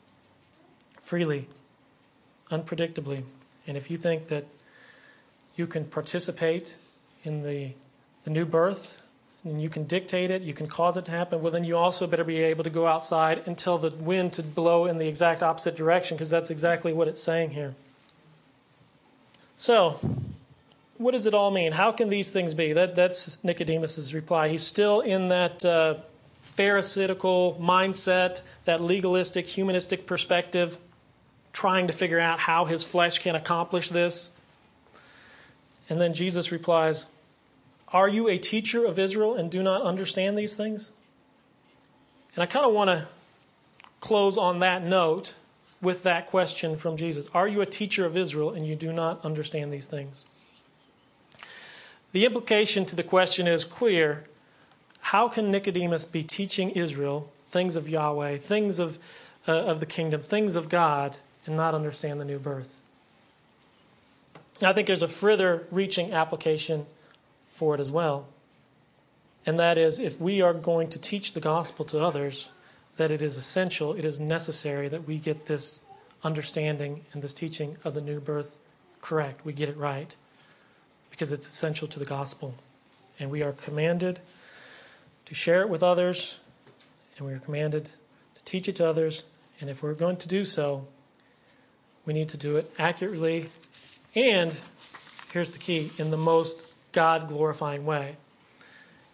[1.02, 1.48] freely,
[2.52, 3.24] unpredictably.
[3.68, 4.46] And if you think that
[5.56, 6.78] you can participate
[7.24, 7.74] in the,
[8.24, 9.02] the new birth
[9.44, 12.08] and you can dictate it, you can cause it to happen, well, then you also
[12.08, 15.42] better be able to go outside and tell the wind to blow in the exact
[15.42, 17.76] opposite direction because that's exactly what it's saying here.
[19.56, 20.00] So,
[20.98, 21.72] what does it all mean?
[21.74, 22.74] How can these things be?
[22.74, 24.50] That, that's Nicodemus's reply.
[24.50, 25.96] He's still in that uh,
[26.42, 30.78] Pharisaical mindset, that legalistic, humanistic perspective,
[31.52, 34.30] trying to figure out how his flesh can accomplish this.
[35.90, 37.12] And then Jesus replies,
[37.92, 40.92] Are you a teacher of Israel and do not understand these things?
[42.36, 43.08] And I kind of want to
[44.02, 45.36] close on that note
[45.82, 49.26] with that question from Jesus Are you a teacher of Israel and you do not
[49.26, 50.26] understand these things?
[52.12, 54.26] The implication to the question is clear.
[55.02, 58.98] How can Nicodemus be teaching Israel things of Yahweh, things of,
[59.48, 62.80] uh, of the kingdom, things of God, and not understand the new birth?
[64.62, 66.86] I think there's a further reaching application
[67.52, 68.28] for it as well.
[69.46, 72.52] And that is if we are going to teach the gospel to others,
[72.98, 75.84] that it is essential, it is necessary that we get this
[76.24, 78.60] understanding and this teaching of the new birth
[79.02, 79.46] correct.
[79.46, 80.14] We get it right
[81.10, 82.56] because it's essential to the gospel.
[83.20, 84.20] And we are commanded
[85.26, 86.42] to share it with others,
[87.20, 87.92] and we are commanded
[88.36, 89.26] to teach it to others.
[89.60, 90.88] And if we're going to do so,
[92.06, 93.50] we need to do it accurately
[94.16, 94.60] and,
[95.32, 98.16] here's the key, in the most God glorifying way.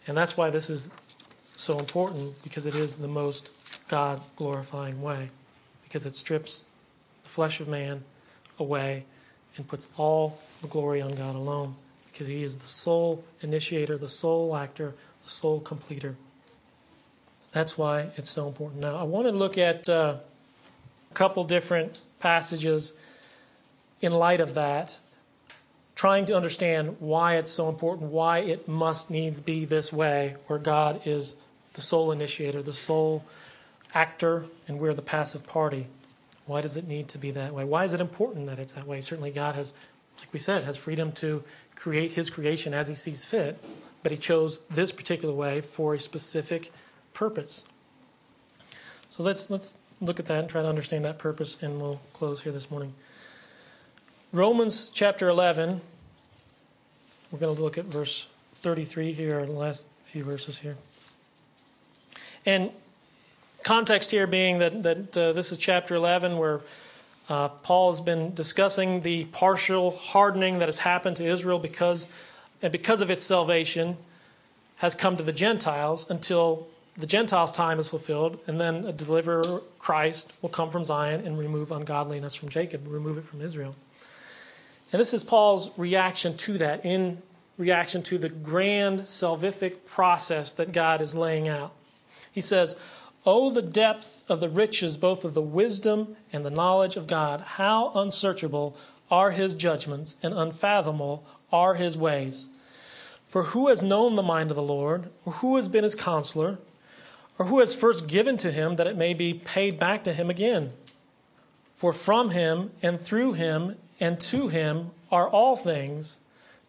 [0.08, 0.93] And that's why this is
[1.58, 3.51] so important, because it is the most
[3.89, 5.30] God glorifying way,
[5.84, 6.64] because it strips
[7.24, 8.03] the flesh of man
[8.58, 9.06] away
[9.58, 11.76] and puts all the glory on God alone
[12.12, 14.93] because he is the sole initiator, the sole actor,
[15.24, 16.16] the sole completer.
[17.56, 18.82] That's why it's so important.
[18.82, 20.18] Now, I want to look at uh,
[21.10, 22.99] a couple different passages
[24.01, 24.99] in light of that,
[25.95, 30.60] trying to understand why it's so important, why it must needs be this way, where
[30.60, 31.38] God is
[31.76, 33.24] the sole initiator, the sole
[33.93, 35.88] actor, and we're the passive party.
[36.45, 37.64] Why does it need to be that way?
[37.64, 38.99] Why is it important that it's that way?
[38.99, 39.74] Certainly, God has,
[40.20, 41.41] like we said, has freedom to
[41.78, 43.58] create his creation as he sees fit,
[44.03, 46.74] but he chose this particular way for a specific
[47.16, 47.63] purpose.
[49.09, 52.43] So let's let's look at that and try to understand that purpose, and we'll close
[52.43, 52.93] here this morning.
[54.32, 55.80] Romans chapter 11,
[57.32, 60.76] we're going to look at verse 33 here, the last few verses here.
[62.45, 62.72] And
[63.63, 66.59] context here being that, that uh, this is chapter 11 where
[67.30, 72.07] uh, Paul has been discussing the partial hardening that has happened to Israel because,
[72.61, 73.97] and because of its salvation,
[74.78, 76.68] has come to the Gentiles until
[76.98, 81.38] the Gentiles' time is fulfilled, and then a deliverer, Christ, will come from Zion and
[81.38, 83.76] remove ungodliness from Jacob, remove it from Israel.
[84.91, 87.22] And this is Paul's reaction to that, in
[87.58, 91.74] reaction to the grand salvific process that God is laying out.
[92.32, 96.96] He says, Oh, the depth of the riches, both of the wisdom and the knowledge
[96.96, 97.41] of God.
[97.41, 98.78] How unsearchable
[99.10, 102.50] are his judgments and unfathomable are his ways.
[103.28, 106.60] For who has known the mind of the Lord, or who has been his counselor,
[107.38, 110.29] or who has first given to him that it may be paid back to him
[110.29, 110.71] again?
[111.73, 116.19] For from him and through him and to him are all things.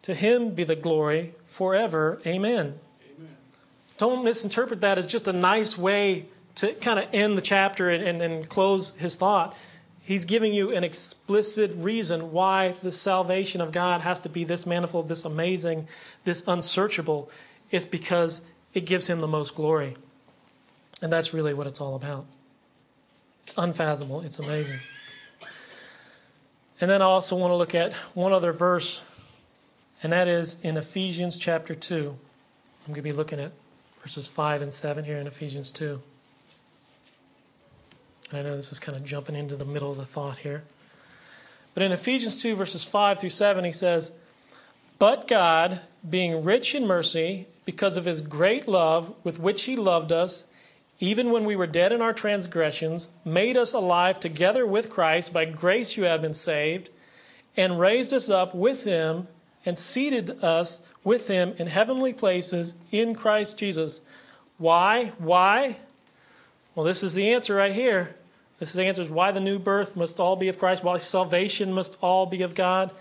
[0.03, 2.21] To him be the glory forever.
[2.25, 2.75] Amen.
[3.15, 3.35] Amen.
[3.97, 8.03] Don't misinterpret that as just a nice way to kind of end the chapter and,
[8.03, 9.55] and, and close his thought,
[10.01, 14.65] he's giving you an explicit reason why the salvation of God has to be this
[14.65, 15.87] manifold, this amazing,
[16.23, 17.29] this unsearchable.
[17.69, 19.95] It's because it gives him the most glory.
[21.01, 22.25] And that's really what it's all about.
[23.43, 24.79] It's unfathomable, it's amazing.
[26.81, 29.07] And then I also want to look at one other verse
[30.03, 32.09] and that is in Ephesians chapter 2.
[32.09, 33.51] I'm going to be looking at
[34.01, 35.99] verses 5 and 7 here in Ephesians 2.
[38.29, 40.63] And I know this is kind of jumping into the middle of the thought here.
[41.73, 44.11] But in Ephesians 2, verses 5 through 7, he says,
[44.99, 50.11] But God, being rich in mercy, because of his great love with which he loved
[50.11, 50.51] us,
[50.99, 55.33] even when we were dead in our transgressions, made us alive together with Christ.
[55.33, 56.89] By grace you have been saved,
[57.55, 59.27] and raised us up with him,
[59.65, 64.01] and seated us with him in heavenly places in Christ Jesus.
[64.57, 65.11] Why?
[65.17, 65.77] Why?
[66.73, 68.15] Well, this is the answer right here.
[68.59, 70.97] This is the answer is why the new birth must all be of Christ, why
[70.97, 72.91] salvation must all be of God.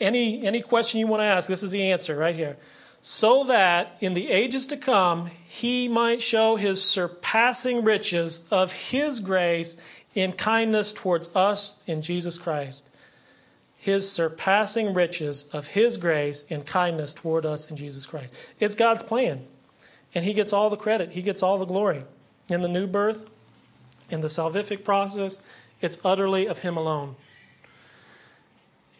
[0.00, 2.56] Any, any question you want to ask, this is the answer right here
[3.00, 9.20] so that in the ages to come he might show his surpassing riches of his
[9.20, 9.76] grace
[10.14, 12.94] in kindness towards us in Jesus Christ.
[13.76, 18.52] His surpassing riches of his grace in kindness toward us in Jesus Christ.
[18.58, 19.46] It's God's plan.
[20.14, 22.02] And he gets all the credit, he gets all the glory.
[22.50, 23.30] In the new birth,
[24.10, 25.40] in the salvific process,
[25.80, 27.14] it's utterly of him alone.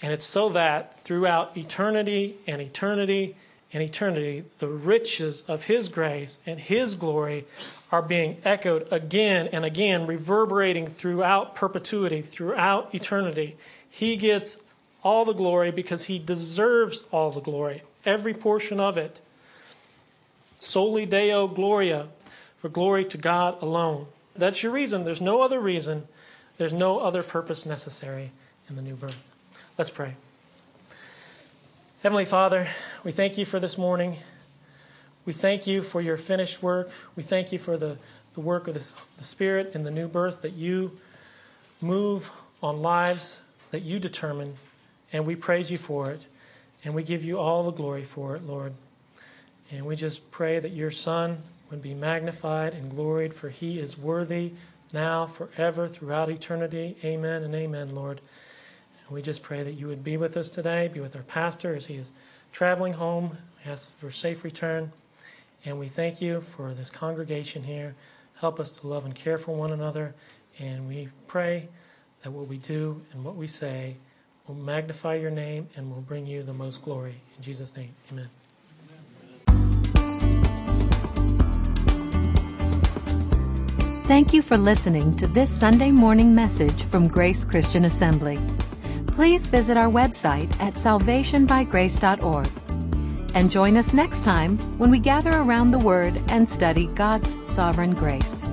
[0.01, 3.35] And it's so that throughout eternity and eternity
[3.73, 7.45] and eternity, the riches of His grace and His glory
[7.91, 13.57] are being echoed again and again, reverberating throughout perpetuity, throughout eternity.
[13.89, 14.65] He gets
[15.03, 19.21] all the glory because He deserves all the glory, every portion of it.
[20.59, 22.09] Soli Deo Gloria,
[22.57, 24.07] for glory to God alone.
[24.35, 25.05] That's your reason.
[25.05, 26.09] There's no other reason.
[26.57, 28.33] There's no other purpose necessary
[28.69, 29.37] in the new birth.
[29.79, 30.15] Let's pray.
[32.01, 32.69] Heavenly Father,
[33.03, 34.19] we thank you for this morning.
[35.25, 36.91] We thank you for your finished work.
[37.17, 37.99] We thank you for the,
[38.35, 40.93] the work of the, the Spirit and the new birth that you
[41.81, 42.31] move
[42.63, 43.43] on lives
[43.73, 44.55] that you determine.
[45.13, 46.29] And we praise you for it.
[46.85, 48.75] And we give you all the glory for it, Lord.
[49.73, 51.39] And we just pray that your Son
[51.69, 54.53] would be magnified and gloried, for he is worthy
[54.93, 56.95] now, forever, throughout eternity.
[57.03, 58.21] Amen and amen, Lord.
[59.09, 61.75] And we just pray that you would be with us today, be with our pastor
[61.75, 62.11] as he is
[62.53, 63.39] traveling home.
[63.65, 64.93] We ask for safe return.
[65.65, 67.95] And we thank you for this congregation here.
[68.41, 70.15] Help us to love and care for one another.
[70.59, 71.69] And we pray
[72.23, 73.97] that what we do and what we say
[74.47, 77.17] will magnify your name and will bring you the most glory.
[77.37, 78.29] In Jesus' name, amen.
[84.05, 88.39] Thank you for listening to this Sunday morning message from Grace Christian Assembly
[89.19, 92.49] please visit our website at salvationbygrace.org.
[93.35, 97.97] And join us next time when we gather around the Word and study God's sovereign
[97.97, 98.45] grace.